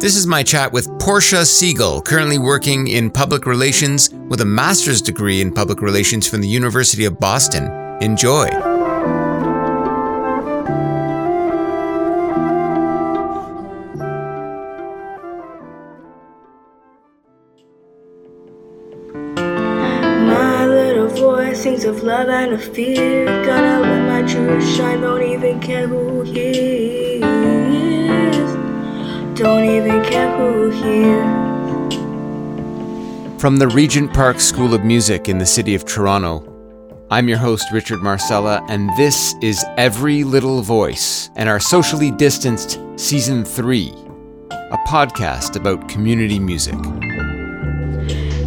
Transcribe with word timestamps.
This 0.00 0.16
is 0.16 0.26
my 0.26 0.42
chat 0.42 0.72
with 0.72 0.88
Portia 0.98 1.44
Siegel, 1.44 2.00
currently 2.00 2.38
working 2.38 2.88
in 2.88 3.10
public 3.10 3.44
relations 3.44 4.08
with 4.30 4.40
a 4.40 4.46
master's 4.46 5.02
degree 5.02 5.42
in 5.42 5.52
public 5.52 5.82
relations 5.82 6.26
from 6.26 6.40
the 6.40 6.48
University 6.48 7.04
of 7.04 7.20
Boston. 7.20 7.70
Enjoy. 8.00 8.48
Of 21.82 22.02
love 22.02 22.28
and 22.28 22.52
of 22.52 22.62
fear. 22.62 23.24
Gonna 23.44 23.80
let 23.80 24.22
my 24.22 24.60
shine, 24.60 25.00
don't 25.00 25.22
even 25.22 25.60
care 25.60 25.88
who 25.88 26.22
hears. 26.22 26.89
Even 30.40 30.72
care. 30.82 31.38
From 33.38 33.56
the 33.56 33.68
Regent 33.68 34.12
Park 34.12 34.40
School 34.40 34.74
of 34.74 34.84
Music 34.84 35.28
in 35.28 35.38
the 35.38 35.46
city 35.46 35.74
of 35.74 35.84
Toronto, 35.84 36.46
I'm 37.10 37.28
your 37.28 37.38
host, 37.38 37.72
Richard 37.72 38.02
Marcella, 38.02 38.64
and 38.68 38.90
this 38.96 39.34
is 39.42 39.64
Every 39.76 40.22
Little 40.22 40.62
Voice 40.62 41.30
and 41.36 41.48
our 41.48 41.58
socially 41.58 42.10
distanced 42.12 42.78
Season 42.96 43.44
3, 43.44 43.92
a 44.50 44.78
podcast 44.86 45.56
about 45.56 45.88
community 45.88 46.38
music. 46.38 46.74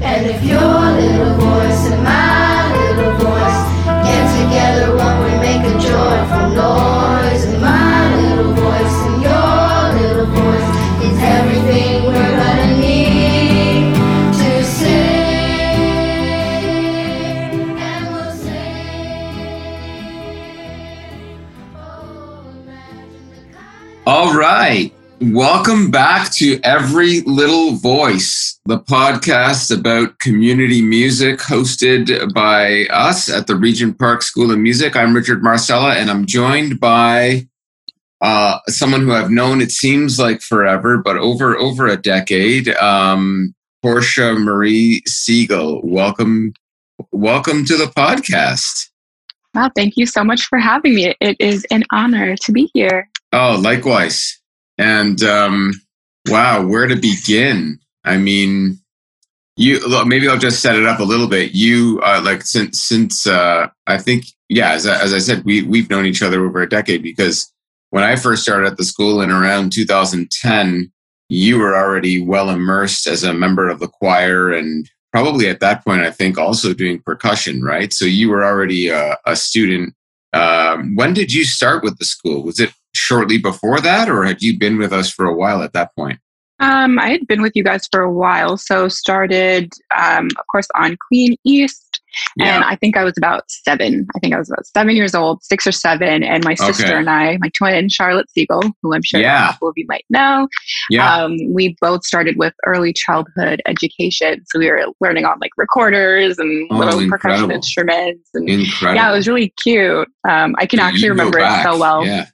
And 0.02 0.28
if 0.28 0.44
your 0.44 0.60
little 0.62 1.36
voice 1.36 1.92
and 1.92 2.04
my 2.04 2.72
little 2.96 3.14
voice 3.18 3.64
get 4.06 4.24
together, 4.44 4.96
won't 4.96 5.24
we 5.26 5.32
make 5.40 5.64
a 5.66 5.74
joyful 5.80 6.50
noise? 6.56 6.94
And 6.94 7.03
Welcome 25.34 25.90
back 25.90 26.32
to 26.34 26.60
Every 26.64 27.22
Little 27.22 27.72
Voice, 27.72 28.60
the 28.66 28.78
podcast 28.78 29.76
about 29.76 30.20
community 30.20 30.84
music 30.84 31.40
hosted 31.40 32.32
by 32.36 32.86
us 32.92 33.32
at 33.32 33.48
the 33.48 33.56
Regent 33.56 33.98
Park 33.98 34.22
School 34.22 34.52
of 34.52 34.60
Music. 34.60 34.96
I'm 34.96 35.16
Richard 35.16 35.42
Marcella, 35.42 35.96
and 35.96 36.12
I'm 36.12 36.28
joined 36.28 36.80
by 36.80 37.48
uh, 38.22 38.60
someone 38.68 39.02
who 39.02 39.12
I've 39.12 39.32
known, 39.32 39.60
it 39.60 39.72
seems 39.72 40.20
like 40.20 40.42
forever, 40.42 41.00
but 41.00 41.18
over 41.18 41.58
over 41.58 41.88
a 41.88 41.98
decade, 41.98 42.70
um, 42.76 43.56
Portia 43.82 44.36
Marie 44.36 45.02
Siegel. 45.08 45.82
Welcome, 45.84 46.54
welcome 47.12 47.66
to 47.66 47.76
the 47.76 47.86
podcast. 47.86 48.92
Wow, 49.56 49.72
thank 49.76 49.98
you 49.98 50.06
so 50.06 50.24
much 50.24 50.44
for 50.46 50.60
having 50.60 50.94
me. 50.94 51.16
It 51.20 51.38
is 51.40 51.66
an 51.72 51.86
honor 51.92 52.36
to 52.36 52.52
be 52.52 52.70
here. 52.76 53.10
Oh, 53.32 53.60
likewise. 53.60 54.40
And 54.78 55.22
um, 55.24 55.74
wow, 56.28 56.66
where 56.66 56.88
to 56.88 56.96
begin? 56.96 57.80
I 58.04 58.18
mean, 58.18 58.80
you 59.56 59.86
look, 59.88 60.08
maybe 60.08 60.28
I'll 60.28 60.38
just 60.40 60.62
set 60.62 60.76
it 60.76 60.86
up 60.86 61.00
a 61.00 61.04
little 61.04 61.28
bit. 61.28 61.54
You 61.54 62.02
uh, 62.04 62.22
like 62.24 62.42
since 62.44 62.82
since 62.82 63.28
uh, 63.28 63.68
I 63.88 63.98
think 63.98 64.26
yeah, 64.50 64.72
as, 64.72 64.88
I- 64.88 65.02
as 65.02 65.14
I 65.14 65.20
said, 65.20 65.44
we 65.46 65.62
we've 65.64 65.90
known 65.90 66.06
each 66.06 66.22
other 66.24 66.44
over 66.46 66.62
a 66.62 66.70
decade 66.70 67.04
because 67.04 67.52
when 67.92 68.04
I 68.04 68.16
first 68.16 68.44
started 68.44 68.68
at 68.68 68.78
the 68.78 68.84
school 68.84 69.22
in 69.22 69.30
around 69.30 69.72
2010, 69.72 70.92
you 71.30 71.60
were 71.60 71.76
already 71.76 72.22
well 72.22 72.50
immersed 72.50 73.06
as 73.08 73.24
a 73.24 73.34
member 73.34 73.70
of 73.70 73.80
the 73.80 73.88
choir 73.88 74.52
and 74.52 74.90
probably 75.12 75.48
at 75.48 75.60
that 75.60 75.86
point, 75.86 76.02
I 76.02 76.10
think 76.10 76.40
also 76.40 76.74
doing 76.74 77.00
percussion, 77.00 77.62
right? 77.62 77.94
So 77.94 78.06
you 78.06 78.30
were 78.30 78.44
already 78.44 78.90
a, 78.90 79.16
a 79.28 79.36
student. 79.36 79.94
Um, 80.34 80.96
when 80.96 81.14
did 81.14 81.32
you 81.32 81.44
start 81.46 81.84
with 81.84 82.00
the 82.00 82.06
school? 82.06 82.42
Was 82.42 82.60
it 82.60 82.72
shortly 83.04 83.38
before 83.38 83.80
that, 83.82 84.10
or 84.10 84.24
had 84.24 84.42
you 84.42 84.58
been 84.58 84.78
with 84.78 84.94
us 84.94 85.12
for 85.12 85.26
a 85.26 85.36
while 85.36 85.62
at 85.62 85.74
that 85.74 85.90
point? 85.96 86.20
Um, 86.60 86.98
I 87.00 87.10
had 87.10 87.28
been 87.28 87.42
with 87.42 87.54
you 87.56 87.64
guys 87.64 87.88
for 87.92 88.02
a 88.02 88.12
while, 88.14 88.56
so 88.58 88.88
started, 88.88 89.74
um, 89.98 90.28
of 90.40 90.48
course, 90.50 90.68
on 90.76 90.96
Queen 91.10 91.36
East, 91.44 92.00
and 92.40 92.64
I 92.64 92.76
think 92.78 92.96
I 92.96 93.04
was 93.04 93.16
about 93.18 93.44
seven. 93.50 94.06
I 94.16 94.20
think 94.20 94.34
I 94.34 94.38
was 94.38 94.50
about 94.50 94.66
seven 94.68 94.96
years 94.96 95.14
old, 95.16 95.44
six 95.44 95.66
or 95.68 95.74
seven, 95.74 96.24
and 96.24 96.46
my 96.46 96.54
sister 96.54 96.86
Okay. 96.86 96.96
and 96.96 97.10
I, 97.10 97.38
my 97.42 97.50
twin 97.58 97.90
Charlotte 97.90 98.30
Siegel, 98.30 98.62
who 98.82 98.94
I'm 98.94 99.02
sure 99.04 99.20
Yeah. 99.20 99.50
a 99.50 99.52
couple 99.54 99.68
of 99.68 99.74
you 99.76 99.86
might 99.90 100.06
know, 100.10 100.48
yeah. 100.90 101.14
um, 101.24 101.36
we 101.52 101.76
both 101.82 102.06
started 102.06 102.38
with 102.38 102.54
early 102.66 102.94
childhood 102.94 103.62
education. 103.66 104.44
So 104.46 104.60
we 104.60 104.70
were 104.70 104.86
learning 105.02 105.26
on 105.26 105.40
like 105.42 105.52
recorders 105.58 106.38
and 106.38 106.68
Oh, 106.72 106.78
little 106.78 107.10
percussion 107.10 107.52
instruments, 107.52 108.30
and 108.36 108.48
Incredible. 108.48 108.96
yeah, 108.96 109.12
it 109.12 109.16
was 109.16 109.28
really 109.28 109.52
cute. 109.62 110.08
Um, 110.30 110.56
I 110.60 110.66
can 110.68 110.80
actually 110.80 111.10
remember 111.10 111.40
it 111.40 111.64
so 111.64 111.78
well. 111.78 112.06
Yeah. 112.06 112.28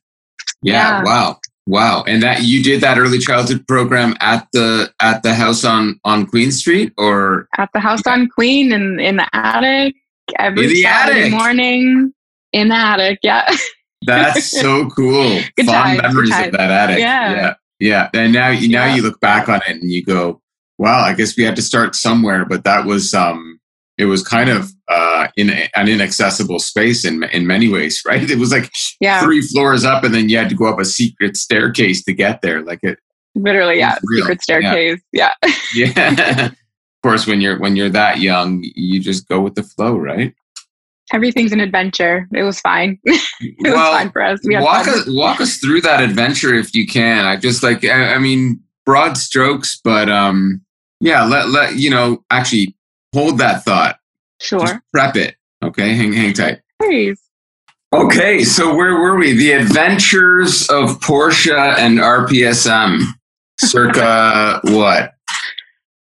Yeah. 0.62 1.00
Yeah. 1.00 1.04
Wow. 1.04 1.40
Wow. 1.68 2.04
And 2.08 2.24
that 2.24 2.44
you 2.44 2.64
did 2.64 2.82
that 2.82 2.98
early 2.98 3.20
childhood 3.20 3.68
program 3.68 4.16
at 4.22 4.48
the 4.54 4.92
at 5.02 5.22
the 5.24 5.34
house 5.36 5.64
on 5.64 6.00
on 6.04 6.26
Queen 6.26 6.52
Street 6.52 6.94
or 6.98 7.48
at 7.58 7.70
the 7.74 7.80
house 7.80 8.02
on 8.08 8.28
Queen 8.28 8.72
and 8.72 9.00
in 9.00 9.18
the 9.18 9.28
attic 9.36 9.96
every 10.40 10.64
In 10.64 10.70
the 10.70 10.82
Saturday 10.82 11.20
attic? 11.22 11.34
morning 11.34 12.14
in 12.54 12.70
the 12.70 12.76
attic. 12.76 13.20
Yeah. 13.22 13.48
that's 14.08 14.46
so 14.50 14.90
cool. 14.90 15.40
Good 15.58 15.66
Fond 15.68 15.98
good 15.98 16.04
memories 16.04 16.30
of 16.32 16.52
that 16.54 16.72
attic. 16.72 17.00
Yeah. 17.00 17.34
Yeah. 17.36 17.54
Yeah. 17.80 18.10
And 18.14 18.34
now 18.34 18.50
you 18.50 18.68
now 18.70 18.86
Yeah. 18.86 18.96
you 18.96 19.02
look 19.04 19.20
back 19.20 19.48
on 19.48 19.62
it 19.68 19.76
and 19.82 19.92
you 19.92 20.04
go, 20.04 20.42
wow, 20.80 21.02
I 21.02 21.14
guess 21.14 21.38
we 21.38 21.44
had 21.44 21.56
to 21.58 21.62
start 21.62 21.96
somewhere, 21.96 22.46
but 22.46 22.64
that 22.64 22.86
was 22.86 23.14
um 23.14 23.60
it 24.00 24.06
was 24.06 24.24
kind 24.24 24.50
of 24.50 24.72
uh 24.90 25.28
in 25.38 25.50
a- 25.50 25.70
an 25.76 25.88
inaccessible 25.88 26.60
space 26.60 27.06
in 27.06 27.24
in 27.26 27.46
many 27.48 27.68
ways, 27.70 28.02
right? 28.08 28.30
It 28.30 28.38
was 28.40 28.52
like 28.52 28.72
Yeah. 29.00 29.22
three 29.22 29.42
floors 29.42 29.86
up 29.86 30.04
and 30.04 30.14
then 30.14 30.30
you 30.30 30.38
had 30.38 30.50
to 30.50 30.56
go 30.56 30.66
up 30.66 30.80
a 30.80 30.86
secret 30.86 31.38
staircase 31.38 32.04
to 32.06 32.14
get 32.14 32.42
there. 32.42 32.62
Like 32.62 32.80
it 32.84 33.00
Literally, 33.36 33.78
yeah. 33.78 33.98
Real. 34.04 34.22
Secret 34.24 34.42
staircase. 34.42 35.00
Yeah. 35.14 35.34
yeah 35.76 36.46
of 36.48 36.56
course 37.04 37.28
when 37.28 37.40
you're 37.42 37.60
when 37.60 37.76
you're 37.76 37.90
that 37.90 38.20
young 38.20 38.62
you 38.76 39.00
just 39.00 39.28
go 39.28 39.40
with 39.40 39.56
the 39.56 39.64
flow 39.64 39.96
right 39.96 40.34
Everything's 41.12 41.52
an 41.54 41.60
adventure. 41.60 42.28
It 42.36 42.44
was 42.44 42.60
fine. 42.60 43.00
it 43.04 43.20
was 43.64 43.74
fine 43.74 44.12
for 44.12 44.22
us. 44.22 44.40
Walk 44.44 44.86
fun. 44.86 44.94
us 45.00 45.06
walk 45.08 45.42
us 45.42 45.58
through 45.58 45.82
that 45.82 46.02
adventure 46.04 46.54
if 46.54 46.76
you 46.76 46.86
can 46.86 47.26
i 47.26 47.36
just 47.36 47.64
like 47.64 47.84
i, 47.86 48.14
I 48.16 48.18
mean 48.20 48.60
broad 48.86 49.18
strokes 49.18 49.80
but 49.84 50.08
um 50.10 50.62
yeah 51.00 51.24
let 51.26 51.50
let 51.50 51.76
you 51.78 51.90
know 51.90 52.24
actually 52.32 52.76
hold 53.14 53.38
that 53.40 53.64
thought 53.64 53.99
just 54.40 54.50
Sure. 54.66 54.82
prep 54.94 55.16
it 55.16 55.36
okay 55.64 55.94
hang 55.94 56.14
hang 56.14 56.34
tight 56.34 56.60
Please. 56.82 57.20
okay 57.94 58.44
so 58.44 58.74
where 58.74 58.96
were 58.96 59.18
we 59.18 59.34
the 59.36 59.52
adventures 59.52 60.68
of 60.70 61.00
portia 61.02 61.76
and 61.78 62.00
rpsm 62.00 63.00
circa 63.60 64.60
what 64.66 65.12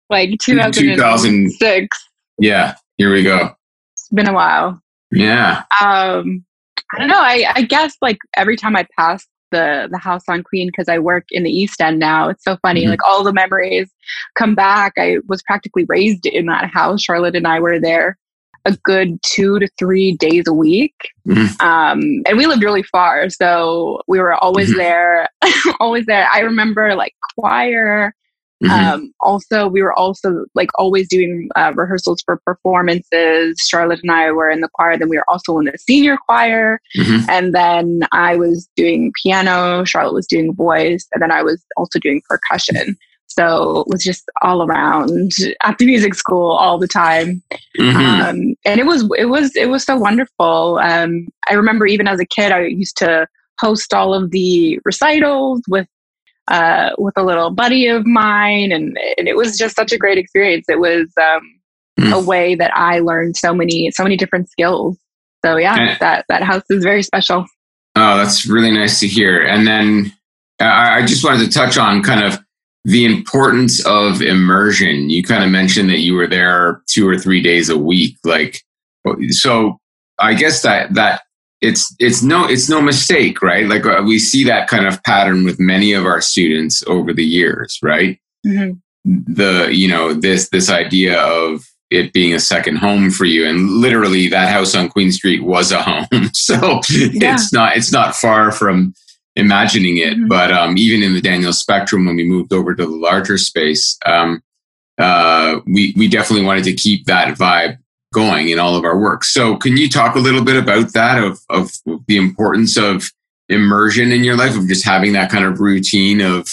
Like 0.09 0.39
2000. 0.41 0.73
2006. 0.83 1.97
yeah 2.39 2.75
here 2.97 3.13
we 3.13 3.23
go 3.23 3.51
It's 3.95 4.09
been 4.11 4.29
a 4.29 4.33
while. 4.33 4.81
yeah 5.11 5.63
Um, 5.81 6.45
I 6.93 6.99
don't 6.99 7.09
know. 7.09 7.21
I, 7.21 7.45
I 7.55 7.63
guess 7.63 7.95
like 8.03 8.19
every 8.37 8.57
time 8.57 8.75
I 8.77 8.85
pass 8.99 9.25
the 9.53 9.89
the 9.93 9.99
house 9.99 10.23
on 10.29 10.43
Queen 10.43 10.67
because 10.69 10.89
I 10.89 10.99
work 10.99 11.25
in 11.31 11.45
the 11.45 11.51
East 11.51 11.81
End 11.81 11.99
now. 12.01 12.29
It's 12.29 12.43
so 12.45 12.57
funny. 12.63 12.85
Mhm. 12.85 12.89
Like 12.91 13.05
all 13.09 13.23
the 13.25 13.33
memories 13.33 13.89
come 14.37 14.55
back. 14.57 14.93
I 14.99 15.19
was 15.29 15.41
practically 15.43 15.85
raised 15.89 16.27
in 16.27 16.47
that 16.47 16.69
house. 16.71 17.01
Charlotte 17.03 17.37
and 17.37 17.47
I 17.47 17.61
were 17.61 17.79
there 17.81 18.19
a 18.67 18.77
good 18.85 19.19
two 19.23 19.59
to 19.59 19.69
three 19.79 20.13
days 20.17 20.45
a 20.47 20.53
week. 20.53 20.95
Mhm. 21.27 21.61
Um, 21.63 22.01
and 22.27 22.37
we 22.37 22.47
lived 22.47 22.63
really 22.63 22.83
far, 22.83 23.29
so 23.31 24.01
we 24.09 24.19
were 24.19 24.35
always 24.35 24.71
Mhm. 24.73 24.77
there, 24.77 25.29
always 25.81 26.07
there. 26.07 26.29
I 26.33 26.41
remember 26.41 26.95
like 26.95 27.15
choir. 27.39 28.15
Mhm. 28.63 28.69
Um, 28.71 29.13
also, 29.21 29.69
we 29.69 29.81
were 29.83 29.95
also 29.99 30.45
like 30.55 30.69
always 30.79 31.09
doing 31.09 31.49
uh, 31.57 31.73
rehearsals 31.75 32.23
for 32.27 32.39
performances. 32.45 33.59
Charlotte 33.67 34.01
and 34.03 34.11
I 34.13 34.31
were 34.33 34.51
in 34.51 34.61
the 34.61 34.69
choir. 34.75 34.99
Then 34.99 35.09
we 35.09 35.17
were 35.17 35.25
also 35.29 35.57
in 35.59 35.65
the 35.65 35.79
senior 35.79 36.19
choir. 36.29 36.79
Mhm. 36.99 37.27
And 37.31 37.55
then 37.55 38.01
I 38.13 38.37
was 38.37 38.69
doing 38.77 39.13
piano. 39.23 39.85
Charlotte 39.85 40.13
was 40.15 40.27
doing 40.27 40.55
voice. 40.55 41.07
And 41.15 41.23
then 41.23 41.31
I 41.33 41.43
was 41.43 41.65
also 41.79 41.99
doing 41.99 42.21
percussion. 42.29 42.97
So 43.33 43.81
it 43.81 43.87
was 43.89 44.03
just 44.03 44.25
all 44.43 44.63
around 44.65 45.33
at 45.63 45.79
the 45.79 45.87
music 45.87 46.15
school 46.15 46.51
all 46.53 46.79
the 46.79 46.89
time. 46.89 47.43
Mhm. 47.79 47.95
Um, 48.29 48.55
and 48.65 48.81
it 48.81 48.87
was 48.87 49.09
it 49.17 49.27
was 49.27 49.55
it 49.57 49.69
was 49.71 49.85
so 49.85 49.97
wonderful. 49.97 50.81
Um, 50.83 51.29
I 51.49 51.55
remember 51.55 51.87
even 51.87 52.09
as 52.09 52.19
a 52.21 52.27
kid, 52.27 52.51
I 52.53 52.65
used 52.67 52.97
to 52.99 53.27
host 53.61 53.95
all 53.95 54.13
of 54.15 54.31
the 54.33 54.81
recitals 54.85 55.63
with 55.69 55.87
uh, 56.49 56.91
with 56.99 57.15
a 57.17 57.23
little 57.23 57.51
buddy 57.51 57.87
of 57.87 58.05
mine, 58.07 58.73
and, 58.73 58.99
and 59.17 59.29
it 59.29 59.37
was 59.37 59.57
just 59.57 59.77
such 59.77 59.93
a 59.93 59.99
great 59.99 60.19
experience. 60.19 60.67
It 60.69 60.81
was 60.81 61.09
um, 61.21 61.43
Mm. 61.99 62.13
a 62.15 62.21
way 62.25 62.55
that 62.55 62.71
I 62.75 63.01
learned 63.01 63.37
so 63.37 63.53
many 63.53 63.91
so 63.91 64.03
many 64.05 64.17
different 64.17 64.49
skills. 64.49 64.97
So 65.45 65.57
yeah, 65.57 65.75
Okay. 65.75 65.97
that 66.01 66.25
that 66.29 66.43
house 66.43 66.63
is 66.71 66.83
very 66.83 67.03
special. 67.03 67.45
Oh, 67.97 68.17
that's 68.17 68.47
really 68.47 68.71
nice 68.71 69.01
to 69.01 69.07
hear. 69.09 69.43
And 69.43 69.67
then 69.67 70.13
uh, 70.63 70.65
I 70.65 71.05
just 71.05 71.23
wanted 71.25 71.45
to 71.45 71.51
touch 71.51 71.77
on 71.77 72.03
kind 72.03 72.25
of 72.25 72.39
the 72.85 73.05
importance 73.05 73.85
of 73.85 74.23
immersion. 74.23 75.11
You 75.11 75.23
kind 75.23 75.45
of 75.45 75.51
mentioned 75.51 75.91
that 75.91 75.99
you 75.99 76.15
were 76.15 76.27
there 76.27 76.83
two 76.87 77.09
or 77.09 77.19
three 77.19 77.43
days 77.43 77.69
a 77.69 77.79
week. 77.79 78.17
Like, 78.25 78.63
so 79.29 79.79
I 80.19 80.35
guess 80.35 80.63
that, 80.63 80.95
that 80.95 81.23
it's, 81.61 81.95
it's 81.99 82.23
no, 82.23 82.47
it's 82.47 82.69
no 82.69 82.81
mistake, 82.81 83.43
right? 83.43 83.67
Like 83.67 83.85
uh, 83.85 84.03
we 84.05 84.19
see 84.19 84.45
that 84.45 84.69
kind 84.69 84.87
of 84.87 85.03
pattern 85.05 85.45
with 85.45 85.61
many 85.61 85.93
of 85.93 86.07
our 86.07 86.21
students 86.21 86.83
over 86.87 87.13
the 87.13 87.25
years, 87.25 87.79
right? 87.83 88.19
Mm-hmm. 88.47 89.35
The, 89.35 89.69
you 89.73 89.89
know, 89.89 90.15
this, 90.15 90.49
this 90.49 90.71
idea 90.71 91.21
of, 91.21 91.67
it 91.91 92.13
being 92.13 92.33
a 92.33 92.39
second 92.39 92.77
home 92.77 93.11
for 93.11 93.25
you 93.25 93.45
and 93.47 93.69
literally 93.69 94.29
that 94.29 94.49
house 94.49 94.75
on 94.75 94.89
queen 94.89 95.11
street 95.11 95.43
was 95.43 95.73
a 95.73 95.83
home 95.83 96.31
so 96.33 96.81
yeah. 96.89 97.35
it's 97.35 97.53
not 97.53 97.77
it's 97.77 97.93
not 97.93 98.15
far 98.15 98.53
from 98.53 98.95
imagining 99.37 99.99
it. 99.99 100.15
Mm-hmm. 100.15 100.29
But 100.29 100.53
um, 100.53 100.77
even 100.79 101.03
in 101.03 101.15
the 101.15 101.21
Daniel 101.21 101.53
Spectrum, 101.53 102.07
when 102.07 102.17
we 102.17 102.25
moved 102.25 102.53
over 102.53 102.75
to 102.75 102.85
the 102.85 102.91
larger 102.91 103.39
space, 103.39 103.99
um, 104.07 104.43
uh, 104.99 105.61
we 105.67 105.95
we 105.97 106.09
definitely 106.09 106.45
wanted 106.45 106.65
to 106.65 106.75
keep 106.75 107.07
that 107.07 107.37
vibe 107.37 107.79
going 108.13 108.49
in 108.49 108.59
all 108.59 108.77
of 108.77 108.85
our 108.85 108.99
work. 108.99 109.25
So, 109.25 109.57
can 109.57 109.77
you 109.77 109.89
talk 109.89 110.15
a 110.15 110.21
little 110.21 110.45
bit 110.45 110.57
about 110.57 110.93
that 110.93 111.23
of 111.23 111.41
of 111.49 111.73
the 112.07 112.17
importance 112.17 112.77
of 112.77 113.11
immersion 113.49 114.13
in 114.13 114.25
your 114.25 114.37
life 114.37 114.57
of 114.57 114.69
just 114.69 114.85
having 114.85 115.13
that 115.13 115.31
kind 115.31 115.45
of 115.45 115.59
routine 115.59 116.21
of 116.21 116.49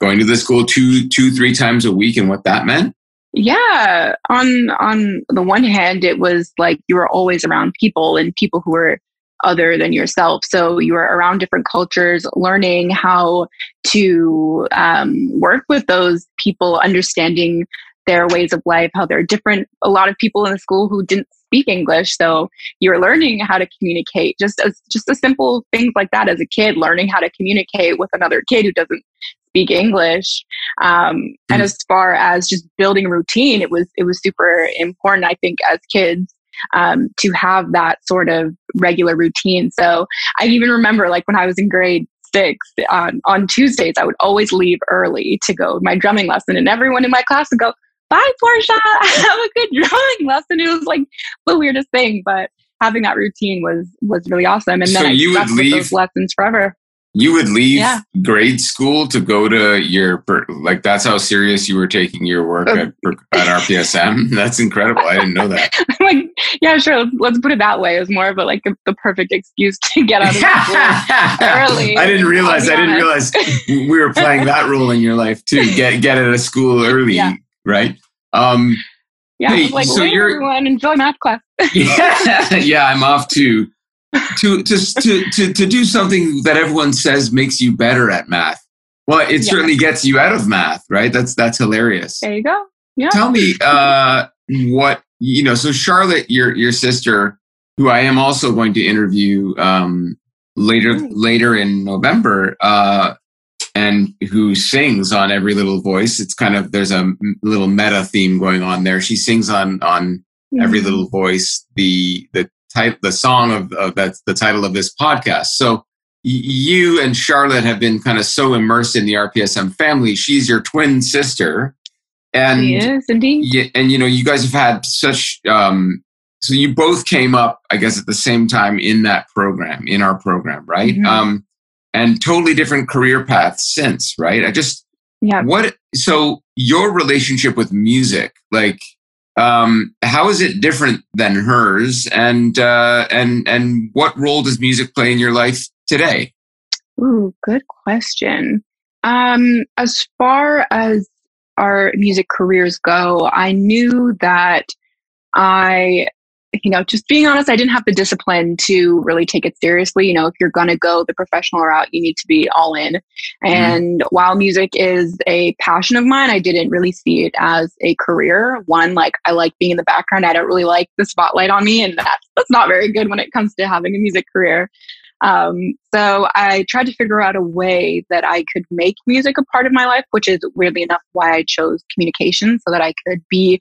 going 0.00 0.18
to 0.18 0.24
the 0.24 0.36
school 0.36 0.64
two 0.64 1.08
two 1.08 1.30
three 1.30 1.54
times 1.54 1.84
a 1.84 1.92
week 1.92 2.16
and 2.16 2.28
what 2.28 2.44
that 2.44 2.64
meant? 2.64 2.94
Yeah, 3.32 4.14
on 4.28 4.70
on 4.80 5.22
the 5.28 5.42
one 5.42 5.64
hand, 5.64 6.04
it 6.04 6.18
was 6.18 6.52
like 6.58 6.80
you 6.88 6.96
were 6.96 7.08
always 7.08 7.44
around 7.44 7.74
people 7.78 8.16
and 8.16 8.34
people 8.34 8.60
who 8.64 8.72
were 8.72 8.98
other 9.44 9.78
than 9.78 9.92
yourself. 9.92 10.44
So 10.44 10.78
you 10.78 10.94
are 10.94 11.16
around 11.16 11.38
different 11.38 11.66
cultures, 11.70 12.26
learning 12.34 12.90
how 12.90 13.48
to 13.88 14.66
um, 14.72 15.28
work 15.40 15.64
with 15.68 15.86
those 15.86 16.26
people, 16.38 16.78
understanding 16.78 17.64
their 18.06 18.26
ways 18.28 18.52
of 18.52 18.62
life, 18.66 18.90
how 18.94 19.06
they're 19.06 19.22
different. 19.22 19.68
A 19.82 19.90
lot 19.90 20.08
of 20.08 20.16
people 20.18 20.44
in 20.44 20.52
the 20.52 20.58
school 20.58 20.88
who 20.88 21.04
didn't 21.04 21.28
speak 21.32 21.68
English, 21.68 22.16
so 22.16 22.48
you're 22.80 23.00
learning 23.00 23.40
how 23.40 23.58
to 23.58 23.68
communicate. 23.78 24.36
Just 24.40 24.60
as 24.60 24.80
just 24.90 25.08
a 25.08 25.14
simple 25.14 25.64
things 25.72 25.92
like 25.94 26.10
that 26.12 26.28
as 26.28 26.40
a 26.40 26.46
kid, 26.46 26.76
learning 26.76 27.08
how 27.08 27.20
to 27.20 27.30
communicate 27.30 27.98
with 27.98 28.10
another 28.12 28.42
kid 28.48 28.64
who 28.64 28.72
doesn't 28.72 29.02
speak 29.48 29.70
English. 29.70 30.44
Um, 30.80 31.16
mm. 31.16 31.32
And 31.50 31.62
as 31.62 31.76
far 31.88 32.14
as 32.14 32.48
just 32.48 32.66
building 32.78 33.08
routine, 33.08 33.62
it 33.62 33.70
was 33.70 33.88
it 33.96 34.04
was 34.04 34.20
super 34.22 34.68
important. 34.78 35.24
I 35.24 35.34
think 35.40 35.58
as 35.70 35.78
kids 35.92 36.34
um, 36.74 37.08
to 37.18 37.30
have 37.32 37.72
that 37.72 37.98
sort 38.06 38.28
of 38.28 38.54
regular 38.76 39.16
routine. 39.16 39.70
So 39.70 40.06
I 40.38 40.46
even 40.46 40.70
remember 40.70 41.08
like 41.08 41.26
when 41.26 41.36
I 41.36 41.46
was 41.46 41.58
in 41.58 41.68
grade 41.68 42.06
six 42.34 42.66
on, 42.90 43.20
on 43.24 43.46
Tuesdays, 43.46 43.94
I 43.98 44.04
would 44.04 44.14
always 44.20 44.52
leave 44.52 44.78
early 44.88 45.40
to 45.44 45.54
go 45.54 45.80
my 45.82 45.96
drumming 45.96 46.26
lesson 46.26 46.56
and 46.56 46.68
everyone 46.68 47.04
in 47.04 47.10
my 47.10 47.22
class 47.22 47.48
would 47.50 47.58
go, 47.58 47.72
bye, 48.08 48.32
Portia, 48.40 48.72
have 49.02 49.38
a 49.38 49.50
good 49.54 49.68
drumming 49.72 50.26
lesson. 50.26 50.60
It 50.60 50.68
was 50.68 50.84
like 50.84 51.02
the 51.46 51.58
weirdest 51.58 51.90
thing, 51.90 52.22
but 52.24 52.50
having 52.80 53.02
that 53.02 53.16
routine 53.16 53.62
was, 53.62 53.86
was 54.02 54.28
really 54.30 54.46
awesome. 54.46 54.82
And 54.82 54.90
then 54.90 55.02
so 55.02 55.08
I 55.08 55.10
you 55.10 55.32
would 55.32 55.50
leave 55.50 55.72
those 55.72 55.92
lessons 55.92 56.32
forever. 56.34 56.76
You 57.12 57.32
would 57.32 57.48
leave 57.48 57.78
yeah. 57.78 58.00
grade 58.22 58.60
school 58.60 59.08
to 59.08 59.20
go 59.20 59.48
to 59.48 59.82
your 59.82 60.22
like 60.48 60.84
that's 60.84 61.04
how 61.04 61.18
serious 61.18 61.68
you 61.68 61.76
were 61.76 61.88
taking 61.88 62.24
your 62.24 62.46
work 62.46 62.68
at, 62.68 62.94
at 63.32 63.62
RPSM. 63.62 64.30
That's 64.34 64.60
incredible. 64.60 65.02
I 65.02 65.14
didn't 65.14 65.34
know 65.34 65.48
that. 65.48 65.74
I'm 66.00 66.06
like, 66.06 66.30
yeah, 66.62 66.78
sure. 66.78 67.06
Let's 67.18 67.40
put 67.40 67.50
it 67.50 67.58
that 67.58 67.80
way. 67.80 67.96
It 67.96 68.00
was 68.00 68.10
more 68.10 68.28
of 68.28 68.38
a 68.38 68.44
like 68.44 68.62
a, 68.64 68.76
the 68.86 68.94
perfect 68.94 69.32
excuse 69.32 69.76
to 69.92 70.06
get 70.06 70.22
out 70.22 70.30
of 70.30 70.36
school 71.36 71.48
early. 71.48 71.96
I 71.96 72.06
didn't 72.06 72.26
realize. 72.26 72.68
I 72.68 72.76
didn't 72.76 72.94
realize 72.94 73.32
we 73.66 73.88
were 73.88 74.12
playing 74.12 74.44
that 74.44 74.68
role 74.68 74.92
in 74.92 75.00
your 75.00 75.16
life 75.16 75.44
too. 75.44 75.64
Get 75.74 76.00
get 76.02 76.16
out 76.16 76.32
of 76.32 76.38
school 76.38 76.84
early, 76.84 77.14
yeah. 77.14 77.34
right? 77.64 77.98
Um, 78.32 78.76
yeah, 79.40 79.56
hey, 79.56 79.68
like 79.68 79.86
so 79.86 80.04
you're 80.04 80.30
everyone 80.30 80.68
enjoy 80.68 80.94
math 80.94 81.18
class. 81.18 81.40
yeah, 81.74 82.54
yeah, 82.54 82.86
I'm 82.86 83.02
off 83.02 83.26
to 83.30 83.66
to, 84.38 84.62
to, 84.62 84.76
to, 85.00 85.24
to, 85.32 85.52
to 85.52 85.66
do 85.66 85.84
something 85.84 86.42
that 86.44 86.56
everyone 86.56 86.92
says 86.92 87.32
makes 87.32 87.60
you 87.60 87.76
better 87.76 88.10
at 88.10 88.28
math. 88.28 88.64
Well, 89.06 89.20
it 89.20 89.42
yeah. 89.42 89.50
certainly 89.50 89.76
gets 89.76 90.04
you 90.04 90.18
out 90.18 90.34
of 90.34 90.46
math, 90.46 90.84
right? 90.88 91.12
That's, 91.12 91.34
that's 91.34 91.58
hilarious. 91.58 92.20
There 92.20 92.34
you 92.34 92.42
go. 92.42 92.66
Yeah. 92.96 93.10
Tell 93.10 93.30
me, 93.30 93.54
uh, 93.60 94.26
what, 94.48 95.02
you 95.18 95.42
know, 95.42 95.54
so 95.54 95.72
Charlotte, 95.72 96.30
your, 96.30 96.56
your 96.56 96.72
sister, 96.72 97.38
who 97.76 97.88
I 97.88 98.00
am 98.00 98.18
also 98.18 98.52
going 98.52 98.74
to 98.74 98.86
interview, 98.86 99.54
um, 99.58 100.16
later, 100.56 100.98
later 101.10 101.56
in 101.56 101.84
November, 101.84 102.56
uh, 102.60 103.14
and 103.74 104.14
who 104.30 104.54
sings 104.54 105.12
on 105.12 105.30
every 105.30 105.54
little 105.54 105.80
voice. 105.80 106.20
It's 106.20 106.34
kind 106.34 106.56
of, 106.56 106.72
there's 106.72 106.90
a 106.90 107.12
little 107.42 107.68
meta 107.68 108.04
theme 108.04 108.38
going 108.38 108.62
on 108.62 108.84
there. 108.84 109.00
She 109.00 109.16
sings 109.16 109.48
on, 109.48 109.80
on 109.82 110.24
mm. 110.52 110.62
every 110.62 110.80
little 110.80 111.08
voice, 111.08 111.64
the, 111.76 112.28
the 112.32 112.50
the 112.74 113.12
song 113.12 113.52
of, 113.52 113.72
of 113.72 113.94
that's 113.94 114.22
the 114.26 114.34
title 114.34 114.64
of 114.64 114.74
this 114.74 114.94
podcast. 114.94 115.46
So 115.46 115.84
you 116.22 117.00
and 117.00 117.16
Charlotte 117.16 117.64
have 117.64 117.80
been 117.80 118.00
kind 118.00 118.18
of 118.18 118.26
so 118.26 118.54
immersed 118.54 118.96
in 118.96 119.06
the 119.06 119.14
RPSM 119.14 119.74
family. 119.76 120.14
She's 120.14 120.48
your 120.48 120.60
twin 120.60 121.02
sister, 121.02 121.74
and 122.32 122.66
yes, 122.66 123.04
indeed. 123.08 123.44
Yeah, 123.52 123.64
and 123.74 123.90
you 123.90 123.98
know, 123.98 124.06
you 124.06 124.24
guys 124.24 124.42
have 124.42 124.52
had 124.52 124.84
such. 124.84 125.40
Um, 125.48 126.02
so 126.42 126.54
you 126.54 126.74
both 126.74 127.04
came 127.04 127.34
up, 127.34 127.60
I 127.70 127.76
guess, 127.76 127.98
at 127.98 128.06
the 128.06 128.14
same 128.14 128.48
time 128.48 128.78
in 128.78 129.02
that 129.02 129.28
program, 129.28 129.86
in 129.86 130.00
our 130.00 130.18
program, 130.18 130.64
right? 130.66 130.94
Mm-hmm. 130.94 131.06
Um, 131.06 131.46
and 131.92 132.22
totally 132.24 132.54
different 132.54 132.88
career 132.88 133.24
paths 133.24 133.74
since, 133.74 134.14
right? 134.18 134.44
I 134.44 134.50
just, 134.50 134.86
yeah. 135.20 135.42
What? 135.42 135.76
So 135.94 136.42
your 136.56 136.92
relationship 136.92 137.56
with 137.56 137.72
music, 137.72 138.36
like, 138.50 138.80
um, 139.40 139.94
how 140.02 140.28
is 140.28 140.40
it 140.40 140.60
different 140.60 141.02
than 141.14 141.34
hers? 141.34 142.06
And 142.12 142.58
uh, 142.58 143.06
and 143.10 143.48
and 143.48 143.90
what 143.92 144.16
role 144.16 144.42
does 144.42 144.60
music 144.60 144.94
play 144.94 145.12
in 145.12 145.18
your 145.18 145.32
life 145.32 145.66
today? 145.86 146.32
Ooh, 147.00 147.34
good 147.42 147.66
question. 147.66 148.62
Um, 149.02 149.64
as 149.78 150.06
far 150.18 150.66
as 150.70 151.08
our 151.56 151.92
music 151.94 152.28
careers 152.28 152.78
go, 152.78 153.30
I 153.32 153.52
knew 153.52 154.14
that 154.20 154.66
I 155.34 156.08
you 156.52 156.70
know, 156.70 156.82
just 156.82 157.06
being 157.08 157.26
honest, 157.26 157.48
I 157.48 157.56
didn't 157.56 157.72
have 157.72 157.84
the 157.84 157.92
discipline 157.92 158.56
to 158.62 159.00
really 159.00 159.24
take 159.24 159.46
it 159.46 159.56
seriously. 159.60 160.06
You 160.06 160.14
know, 160.14 160.26
if 160.26 160.34
you're 160.40 160.50
going 160.50 160.68
to 160.68 160.76
go 160.76 161.04
the 161.06 161.14
professional 161.14 161.62
route, 161.62 161.88
you 161.92 162.02
need 162.02 162.16
to 162.16 162.26
be 162.26 162.48
all 162.56 162.74
in. 162.74 162.94
Mm-hmm. 162.94 163.46
And 163.46 164.04
while 164.10 164.34
music 164.34 164.70
is 164.74 165.16
a 165.26 165.54
passion 165.54 165.96
of 165.96 166.04
mine, 166.04 166.30
I 166.30 166.38
didn't 166.38 166.70
really 166.70 166.92
see 166.92 167.24
it 167.24 167.34
as 167.38 167.72
a 167.82 167.94
career. 167.96 168.62
One, 168.66 168.94
like 168.94 169.14
I 169.26 169.32
like 169.32 169.52
being 169.58 169.72
in 169.72 169.76
the 169.76 169.84
background. 169.84 170.26
I 170.26 170.32
don't 170.32 170.46
really 170.46 170.64
like 170.64 170.88
the 170.98 171.04
spotlight 171.04 171.50
on 171.50 171.64
me. 171.64 171.82
And 171.82 171.96
that's, 171.96 172.28
that's 172.36 172.50
not 172.50 172.68
very 172.68 172.90
good 172.90 173.08
when 173.08 173.20
it 173.20 173.32
comes 173.32 173.54
to 173.54 173.68
having 173.68 173.94
a 173.94 173.98
music 173.98 174.26
career. 174.32 174.68
Um, 175.22 175.74
so 175.94 176.28
I 176.34 176.64
tried 176.68 176.86
to 176.86 176.94
figure 176.94 177.20
out 177.20 177.36
a 177.36 177.42
way 177.42 178.04
that 178.08 178.24
I 178.24 178.44
could 178.52 178.64
make 178.70 178.96
music 179.06 179.36
a 179.38 179.44
part 179.44 179.66
of 179.66 179.72
my 179.72 179.84
life, 179.84 180.04
which 180.12 180.26
is 180.26 180.40
weirdly 180.54 180.82
enough 180.82 181.02
why 181.12 181.34
I 181.34 181.44
chose 181.46 181.84
communication 181.92 182.58
so 182.58 182.72
that 182.72 182.80
I 182.80 182.94
could 183.06 183.22
be 183.28 183.60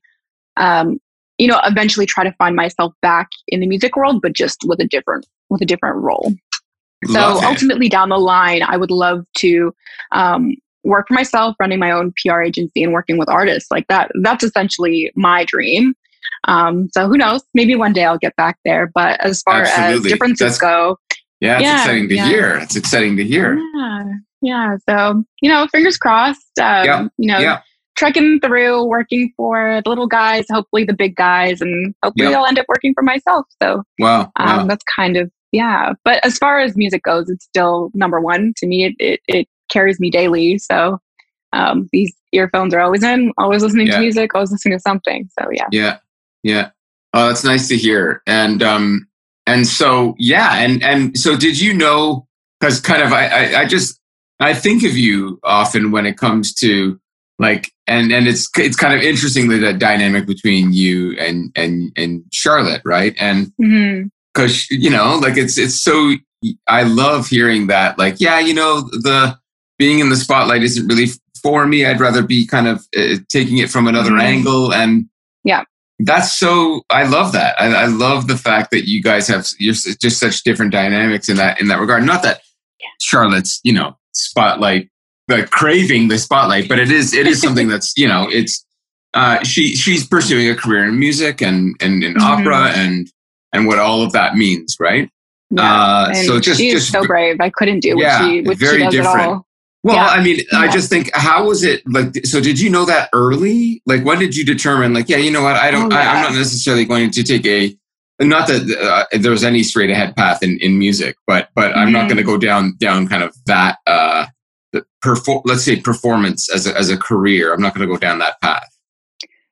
um, 0.55 0.99
you 1.39 1.47
know, 1.47 1.59
eventually 1.63 2.05
try 2.05 2.23
to 2.23 2.33
find 2.33 2.55
myself 2.55 2.93
back 3.01 3.29
in 3.47 3.61
the 3.61 3.67
music 3.67 3.95
world, 3.95 4.21
but 4.21 4.33
just 4.33 4.59
with 4.65 4.79
a 4.79 4.85
different 4.85 5.25
with 5.49 5.61
a 5.61 5.65
different 5.65 5.95
role. 5.95 6.33
Love 7.07 7.39
so 7.39 7.43
it. 7.43 7.49
ultimately, 7.49 7.89
down 7.89 8.09
the 8.09 8.17
line, 8.17 8.61
I 8.61 8.75
would 8.75 8.91
love 8.91 9.25
to 9.37 9.73
um, 10.11 10.55
work 10.83 11.07
for 11.07 11.13
myself, 11.13 11.55
running 11.59 11.79
my 11.79 11.91
own 11.91 12.13
PR 12.21 12.41
agency 12.41 12.83
and 12.83 12.91
working 12.91 13.17
with 13.17 13.29
artists 13.29 13.71
like 13.71 13.87
that. 13.87 14.11
That's 14.21 14.43
essentially 14.43 15.11
my 15.15 15.45
dream. 15.45 15.93
Um, 16.43 16.89
so 16.93 17.07
who 17.07 17.17
knows? 17.17 17.41
Maybe 17.53 17.75
one 17.75 17.93
day 17.93 18.03
I'll 18.03 18.17
get 18.17 18.35
back 18.35 18.57
there. 18.65 18.91
But 18.93 19.19
as 19.21 19.41
far 19.41 19.61
Absolutely. 19.61 19.95
as 19.95 20.13
differences 20.13 20.39
That's, 20.39 20.59
go, 20.59 20.97
yeah, 21.39 21.55
it's 21.55 21.63
yeah, 21.63 21.81
exciting 21.81 22.09
to 22.09 22.15
yeah. 22.15 22.27
hear. 22.27 22.55
It's 22.57 22.75
exciting 22.75 23.15
to 23.15 23.23
hear. 23.23 23.57
Yeah, 23.57 24.03
yeah. 24.41 24.77
So 24.89 25.23
you 25.41 25.49
know, 25.49 25.67
fingers 25.67 25.97
crossed. 25.97 26.59
Um, 26.59 26.85
yeah. 26.85 27.07
You 27.17 27.27
know, 27.27 27.39
yeah 27.39 27.61
trekking 27.99 28.39
through, 28.39 28.85
working 28.85 29.31
for 29.35 29.81
the 29.83 29.89
little 29.89 30.07
guys, 30.07 30.45
hopefully 30.49 30.85
the 30.85 30.93
big 30.93 31.17
guys, 31.17 31.59
and 31.59 31.93
hopefully 32.01 32.29
yep. 32.29 32.37
I'll 32.37 32.45
end 32.45 32.57
up 32.57 32.65
working 32.69 32.93
for 32.93 33.03
myself. 33.03 33.45
So 33.61 33.83
wow, 33.99 34.31
wow. 34.39 34.61
Um, 34.61 34.67
that's 34.67 34.83
kind 34.95 35.17
of 35.17 35.29
yeah. 35.51 35.93
But 36.05 36.25
as 36.25 36.37
far 36.37 36.59
as 36.59 36.77
music 36.77 37.03
goes, 37.03 37.29
it's 37.29 37.43
still 37.43 37.91
number 37.93 38.21
one 38.21 38.53
to 38.57 38.67
me. 38.67 38.85
It 38.85 38.95
it, 38.99 39.19
it 39.27 39.47
carries 39.69 39.99
me 39.99 40.09
daily. 40.09 40.57
So 40.57 40.97
um, 41.51 41.89
these 41.91 42.13
earphones 42.31 42.73
are 42.73 42.79
always 42.79 43.03
in, 43.03 43.33
always 43.37 43.61
listening 43.61 43.87
yeah. 43.87 43.95
to 43.95 43.99
music, 43.99 44.33
always 44.33 44.51
listening 44.51 44.77
to 44.77 44.81
something. 44.81 45.29
So 45.37 45.49
yeah, 45.51 45.67
yeah, 45.71 45.97
yeah. 46.41 46.69
Oh, 47.13 47.27
that's 47.27 47.43
nice 47.43 47.67
to 47.67 47.75
hear. 47.75 48.21
And 48.25 48.63
um, 48.63 49.07
and 49.45 49.67
so 49.67 50.15
yeah, 50.17 50.55
and 50.55 50.81
and 50.83 51.17
so 51.17 51.35
did 51.35 51.59
you 51.59 51.73
know? 51.73 52.25
Because 52.59 52.79
kind 52.81 53.01
of 53.01 53.11
I, 53.13 53.27
I 53.27 53.59
I 53.61 53.65
just 53.65 53.99
I 54.39 54.53
think 54.53 54.83
of 54.83 54.97
you 54.97 55.39
often 55.43 55.91
when 55.91 56.05
it 56.05 56.17
comes 56.17 56.53
to 56.55 56.99
like 57.39 57.71
and 57.87 58.11
and 58.11 58.27
it's 58.27 58.49
it's 58.57 58.75
kind 58.77 58.93
of 58.93 59.01
interesting 59.01 59.49
the 59.49 59.73
dynamic 59.73 60.27
between 60.27 60.73
you 60.73 61.17
and 61.17 61.51
and 61.55 61.91
and 61.95 62.23
Charlotte, 62.31 62.81
right? 62.85 63.15
And 63.19 63.51
because 63.57 64.67
mm-hmm. 64.67 64.81
you 64.81 64.89
know, 64.89 65.17
like 65.21 65.37
it's 65.37 65.57
it's 65.57 65.81
so 65.81 66.13
I 66.67 66.83
love 66.83 67.27
hearing 67.27 67.67
that. 67.67 67.97
Like, 67.97 68.19
yeah, 68.19 68.39
you 68.39 68.53
know, 68.53 68.81
the 68.81 69.37
being 69.77 69.99
in 69.99 70.09
the 70.09 70.15
spotlight 70.15 70.63
isn't 70.63 70.87
really 70.87 71.07
for 71.41 71.65
me. 71.65 71.85
I'd 71.85 71.99
rather 71.99 72.21
be 72.21 72.45
kind 72.45 72.67
of 72.67 72.85
uh, 72.97 73.15
taking 73.29 73.57
it 73.57 73.69
from 73.69 73.87
another 73.87 74.11
Mhm. 74.11 74.21
angle. 74.21 74.73
And 74.73 75.05
Yeah. 75.43 75.63
that's 75.99 76.37
so, 76.37 76.83
I 76.89 77.03
love 77.03 77.31
that. 77.33 77.55
I, 77.59 77.67
I 77.67 77.85
love 77.85 78.27
the 78.27 78.37
fact 78.37 78.71
that 78.71 78.87
you 78.87 79.01
guys 79.01 79.27
have 79.27 79.47
you're 79.57 79.73
just 79.73 80.19
such 80.19 80.43
different 80.43 80.71
dynamics 80.71 81.29
in 81.29 81.37
that, 81.37 81.59
in 81.59 81.67
that 81.67 81.79
regard. 81.79 82.03
Not 82.05 82.23
that 82.23 82.41
Charlotte's, 82.99 83.59
you 83.63 83.73
know, 83.73 83.97
spotlight, 84.13 84.89
the 85.29 85.47
craving 85.47 86.09
the 86.09 86.17
spotlight, 86.17 86.67
but 86.67 86.79
it 86.79 86.91
is, 86.91 87.13
it 87.13 87.25
is 87.27 87.39
something 87.41 87.67
that's, 87.73 87.93
you 87.95 88.07
know, 88.07 88.27
it's, 88.29 88.65
uh, 89.13 89.41
she, 89.43 89.75
she's 89.75 90.05
pursuing 90.05 90.49
a 90.49 90.55
career 90.55 90.83
in 90.85 90.99
music 90.99 91.41
and, 91.41 91.75
and 91.79 92.03
in 92.03 92.15
Mhm. 92.15 92.21
opera 92.21 92.71
and, 92.75 93.09
and 93.53 93.65
what 93.67 93.79
all 93.79 94.01
of 94.03 94.11
that 94.11 94.35
means, 94.35 94.75
right? 94.79 95.09
Yeah. 95.51 95.63
Uh, 95.63 96.13
so 96.13 96.39
just, 96.39 96.59
she 96.59 96.67
is 96.67 96.73
just 96.81 96.91
so 96.91 97.03
brave. 97.05 97.37
I 97.39 97.49
couldn't 97.49 97.79
do 97.79 97.95
Yeah, 97.97 98.19
what 98.21 98.29
she 98.29 98.41
what 98.41 98.57
very 98.57 98.77
she 98.79 98.83
does 98.83 98.91
different. 98.93 99.19
at 99.21 99.27
all. 99.29 99.45
Well, 99.81 99.95
Yeah. 99.95 100.07
I 100.07 100.21
mean, 100.21 100.41
I 100.53 100.67
just 100.67 100.89
think, 100.89 101.09
how 101.15 101.47
was 101.47 101.63
it 101.63 101.81
like? 101.87 102.25
So, 102.25 102.39
did 102.41 102.59
you 102.59 102.69
know 102.69 102.85
that 102.85 103.09
early? 103.13 103.81
Like, 103.87 104.03
when 104.03 104.19
did 104.19 104.35
you 104.35 104.45
determine, 104.45 104.93
like, 104.93 105.07
yeah, 105.09 105.17
you 105.17 105.31
know 105.31 105.41
what? 105.41 105.55
I 105.55 105.71
don't, 105.71 105.91
Oh, 105.91 105.95
I, 105.95 106.01
I'm 106.01 106.21
not 106.21 106.33
necessarily 106.33 106.85
going 106.85 107.09
to 107.11 107.23
take 107.23 107.45
a, 107.47 107.75
not 108.19 108.47
that 108.49 108.69
uh, 109.11 109.17
there 109.17 109.31
was 109.31 109.43
any 109.45 109.63
straight 109.63 109.89
ahead 109.89 110.15
path 110.17 110.43
in, 110.43 110.59
in 110.59 110.77
music, 110.77 111.15
but, 111.25 111.47
but 111.55 111.75
I'm 111.77 111.91
not 111.93 112.03
Mhm. 112.05 112.09
going 112.09 112.17
to 112.17 112.23
go 112.23 112.37
down, 112.37 112.75
down 112.77 113.07
kind 113.07 113.23
of 113.23 113.33
that, 113.45 113.77
uh, 113.87 114.25
perfor- 115.03 115.41
let's 115.45 115.63
say 115.63 115.79
performance 115.79 116.51
as 116.53 116.67
a, 116.67 116.77
as 116.77 116.89
a 116.89 116.97
career. 116.97 117.53
I'm 117.53 117.61
not 117.61 117.73
going 117.75 117.87
to 117.87 117.93
go 117.93 117.99
down 117.99 118.19
that 118.19 118.39
path. 118.41 118.67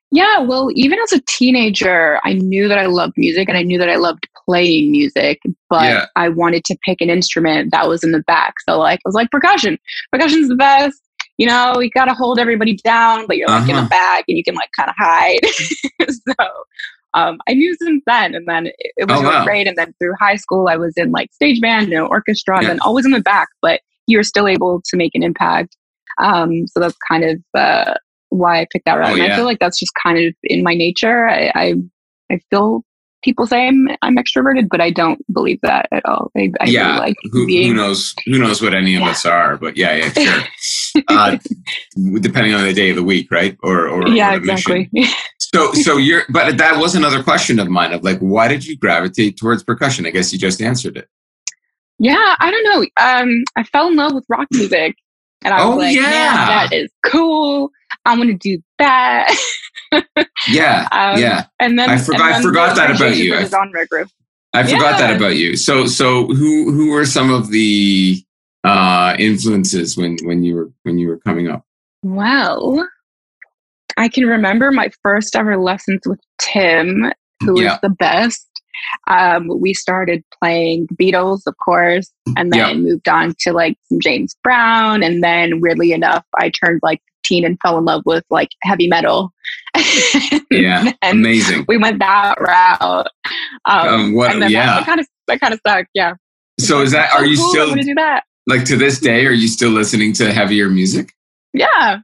Yeah, 0.09 0.39
well, 0.39 0.69
even 0.73 0.97
as 1.03 1.11
a 1.11 1.21
teenager, 1.27 2.19
I 2.23 2.33
knew 2.33 2.69
that 2.69 2.77
I 2.77 2.85
loved 2.85 3.13
music 3.17 3.49
and 3.49 3.57
I 3.57 3.61
knew 3.63 3.77
that 3.77 3.89
I 3.89 3.97
loved 3.97 4.25
playing 4.45 4.89
music, 4.91 5.39
but 5.69 5.83
Yeah. 5.83 6.05
I 6.15 6.29
wanted 6.29 6.63
to 6.65 6.77
pick 6.85 7.01
an 7.01 7.09
instrument 7.09 7.71
that 7.71 7.89
was 7.89 8.05
in 8.05 8.13
the 8.13 8.23
back. 8.23 8.53
So 8.67 8.79
like 8.79 8.99
I 8.99 9.09
was 9.09 9.15
like 9.15 9.29
percussion. 9.31 9.77
Percussion's 10.13 10.47
the 10.47 10.55
best. 10.55 11.01
You 11.37 11.45
know, 11.47 11.79
you 11.81 11.89
gotta 11.89 12.13
hold 12.13 12.39
everybody 12.39 12.77
down, 12.85 13.27
but 13.27 13.35
you're 13.37 13.49
like 13.49 13.67
in 13.67 13.75
Uh-huh. 13.75 13.83
the 13.83 13.89
back 13.89 14.23
and 14.29 14.37
you 14.37 14.43
can 14.45 14.55
like 14.55 14.69
kind 14.77 14.89
of 14.89 14.95
hide. 14.97 15.41
so 16.09 16.33
um, 17.13 17.37
I 17.49 17.53
knew 17.53 17.75
since 17.75 18.01
then, 18.07 18.33
and 18.33 18.47
then 18.47 18.67
it, 18.67 19.09
was 19.09 19.17
Oh, 19.19 19.21
really 19.23 19.35
wow. 19.35 19.43
great. 19.43 19.67
And 19.67 19.77
then 19.77 19.93
through 19.99 20.13
high 20.19 20.35
school, 20.37 20.67
I 20.69 20.77
was 20.77 20.93
in 20.97 21.11
like 21.11 21.33
stage 21.33 21.59
band 21.59 21.91
and 21.91 22.01
orchestra, 22.07 22.55
Yeah. 22.55 22.59
and 22.61 22.69
then 22.69 22.79
always 22.79 23.05
in 23.05 23.11
the 23.11 23.21
back, 23.21 23.49
but 23.61 23.81
you're 24.07 24.23
still 24.23 24.47
able 24.47 24.81
to 24.85 24.97
make 24.97 25.11
an 25.13 25.23
impact. 25.23 25.75
Um, 26.19 26.65
so 26.67 26.79
that's 26.79 26.95
kind 27.07 27.23
of 27.23 27.37
uh, 27.53 27.93
why 28.29 28.61
I 28.61 28.67
picked 28.71 28.85
that 28.85 28.95
route. 28.95 29.09
Oh, 29.09 29.13
and 29.13 29.23
yeah. 29.23 29.33
I 29.33 29.35
feel 29.35 29.45
like 29.45 29.59
that's 29.59 29.79
just 29.79 29.91
kind 30.01 30.17
of 30.17 30.33
in 30.43 30.63
my 30.63 30.73
nature. 30.73 31.27
I, 31.27 31.51
I, 31.53 31.73
I 32.31 32.39
feel 32.49 32.83
people 33.23 33.45
say 33.45 33.67
I'm, 33.67 33.87
I'm 34.01 34.15
extroverted, 34.15 34.67
but 34.69 34.79
I 34.79 34.89
don't 34.89 35.19
believe 35.33 35.59
that 35.61 35.87
at 35.91 36.05
all. 36.05 36.31
I, 36.35 36.51
I 36.59 36.65
yeah. 36.65 36.87
really 36.87 36.99
like 36.99 37.15
who, 37.31 37.45
being. 37.45 37.69
who 37.69 37.73
knows, 37.75 38.15
who 38.25 38.39
knows 38.39 38.61
what 38.61 38.73
any 38.73 38.95
of 38.95 39.01
Yeah. 39.01 39.09
us 39.09 39.25
are, 39.25 39.57
but 39.57 39.75
yeah, 39.77 40.09
yeah, 40.15 40.43
sure. 40.59 41.03
uh, 41.09 41.37
depending 42.21 42.53
on 42.53 42.63
the 42.63 42.73
day 42.73 42.89
of 42.89 42.95
the 42.95 43.03
week, 43.03 43.29
right? 43.31 43.57
Or, 43.63 43.87
or, 43.87 44.07
yeah, 44.07 44.33
or 44.33 44.37
exactly. 44.37 44.89
So, 45.55 45.71
so 45.71 45.95
you're, 45.95 46.23
but 46.29 46.57
that 46.57 46.77
was 46.77 46.93
another 46.93 47.23
question 47.23 47.57
of 47.59 47.69
mine 47.69 47.93
of 47.93 48.03
like, 48.03 48.19
why 48.19 48.49
did 48.49 48.65
you 48.65 48.77
gravitate 48.77 49.37
towards 49.37 49.63
percussion? 49.63 50.05
I 50.05 50.09
guess 50.09 50.33
you 50.33 50.37
just 50.37 50.61
answered 50.61 50.97
it. 50.97 51.07
Yeah, 51.99 52.35
I 52.39 52.51
don't 52.51 52.63
know. 52.63 52.85
Um, 53.01 53.43
I 53.55 53.63
fell 53.63 53.87
in 53.87 53.95
love 53.95 54.13
with 54.13 54.25
rock 54.29 54.47
music, 54.51 54.95
and 55.43 55.53
I 55.53 55.65
was 55.65 55.75
Oh, 55.75 55.77
like, 55.77 55.95
yeah. 55.95 56.01
man, 56.01 56.47
that 56.47 56.73
is 56.73 56.89
cool. 57.05 57.69
I'm 58.05 58.17
gonna 58.19 58.33
do 58.33 58.59
that. 58.79 59.35
Yeah, 60.49 60.87
Um, 60.91 61.19
yeah. 61.19 61.45
And 61.59 61.77
then 61.79 61.89
I 61.89 61.97
forgot- 61.97 62.21
and 62.21 62.29
I 62.29 62.33
then 62.33 62.41
forgot 62.43 62.75
that 62.75 62.95
about 62.95 63.17
you. 63.17 63.35
I- 63.35 63.45
genre 63.45 63.85
group. 63.87 64.09
I 64.53 64.63
forgot 64.63 64.97
that 64.99 65.15
about 65.15 65.35
you. 65.35 65.55
So, 65.55 65.85
so 65.85 66.25
who, 66.27 66.71
who 66.71 66.89
were 66.91 67.05
some 67.05 67.31
of 67.31 67.51
the 67.51 68.23
uh, 68.63 69.15
influences 69.19 69.95
when, 69.97 70.17
when 70.23 70.41
you 70.43 70.55
were, 70.55 70.71
when 70.83 70.97
you 70.97 71.09
were 71.09 71.19
coming 71.19 71.47
up? 71.47 71.63
Well, 72.01 72.87
I 73.97 74.07
can 74.09 74.25
remember 74.25 74.71
my 74.71 74.89
first 75.03 75.35
ever 75.35 75.57
lessons 75.57 76.01
with 76.07 76.19
Tim, 76.39 77.11
who 77.43 77.53
was 77.53 77.61
Yeah. 77.63 77.77
the 77.83 77.89
best. 77.89 78.47
Um, 79.07 79.49
we 79.59 79.73
started 79.73 80.23
playing 80.41 80.87
the 80.89 80.95
Beatles, 80.95 81.41
of 81.47 81.55
course, 81.63 82.11
and 82.37 82.51
then 82.51 82.59
Yeah. 82.59 82.73
moved 82.73 83.07
on 83.07 83.33
to 83.41 83.53
like 83.53 83.77
some 83.89 83.99
James 83.99 84.35
Brown. 84.43 85.03
And 85.03 85.23
then, 85.23 85.59
weirdly 85.61 85.91
enough, 85.91 86.23
I 86.39 86.49
turned 86.49 86.79
like 86.83 87.01
15 87.23 87.45
and 87.45 87.57
fell 87.61 87.77
in 87.77 87.85
love 87.85 88.03
with 88.05 88.23
like 88.29 88.49
heavy 88.63 88.87
metal. 88.87 89.33
Yeah, 90.49 90.91
amazing. 91.03 91.65
we 91.67 91.77
went 91.77 91.99
that 91.99 92.35
route. 92.39 93.07
Um, 93.65 93.87
Um, 93.87 94.13
what- 94.15 94.49
yeah. 94.49 94.77
that 94.79 94.85
kind 94.85 94.99
of 94.99 95.07
that 95.27 95.39
kind 95.41 95.53
of 95.53 95.59
stuck. 95.59 95.85
Yeah. 95.93 96.13
So 96.59 96.81
is 96.81 96.91
that, 96.91 97.09
Oh, 97.13 97.17
are 97.19 97.25
you 97.25 97.37
cool, 97.37 97.49
still 97.49 97.75
do 97.75 97.93
that? 97.95 98.23
like 98.47 98.63
to 98.65 98.77
this 98.77 98.99
day, 98.99 99.25
are 99.25 99.31
you 99.31 99.47
still 99.47 99.69
listening 99.71 100.13
to 100.13 100.31
heavier 100.33 100.69
music? 100.69 101.11
Yeah. 101.53 101.99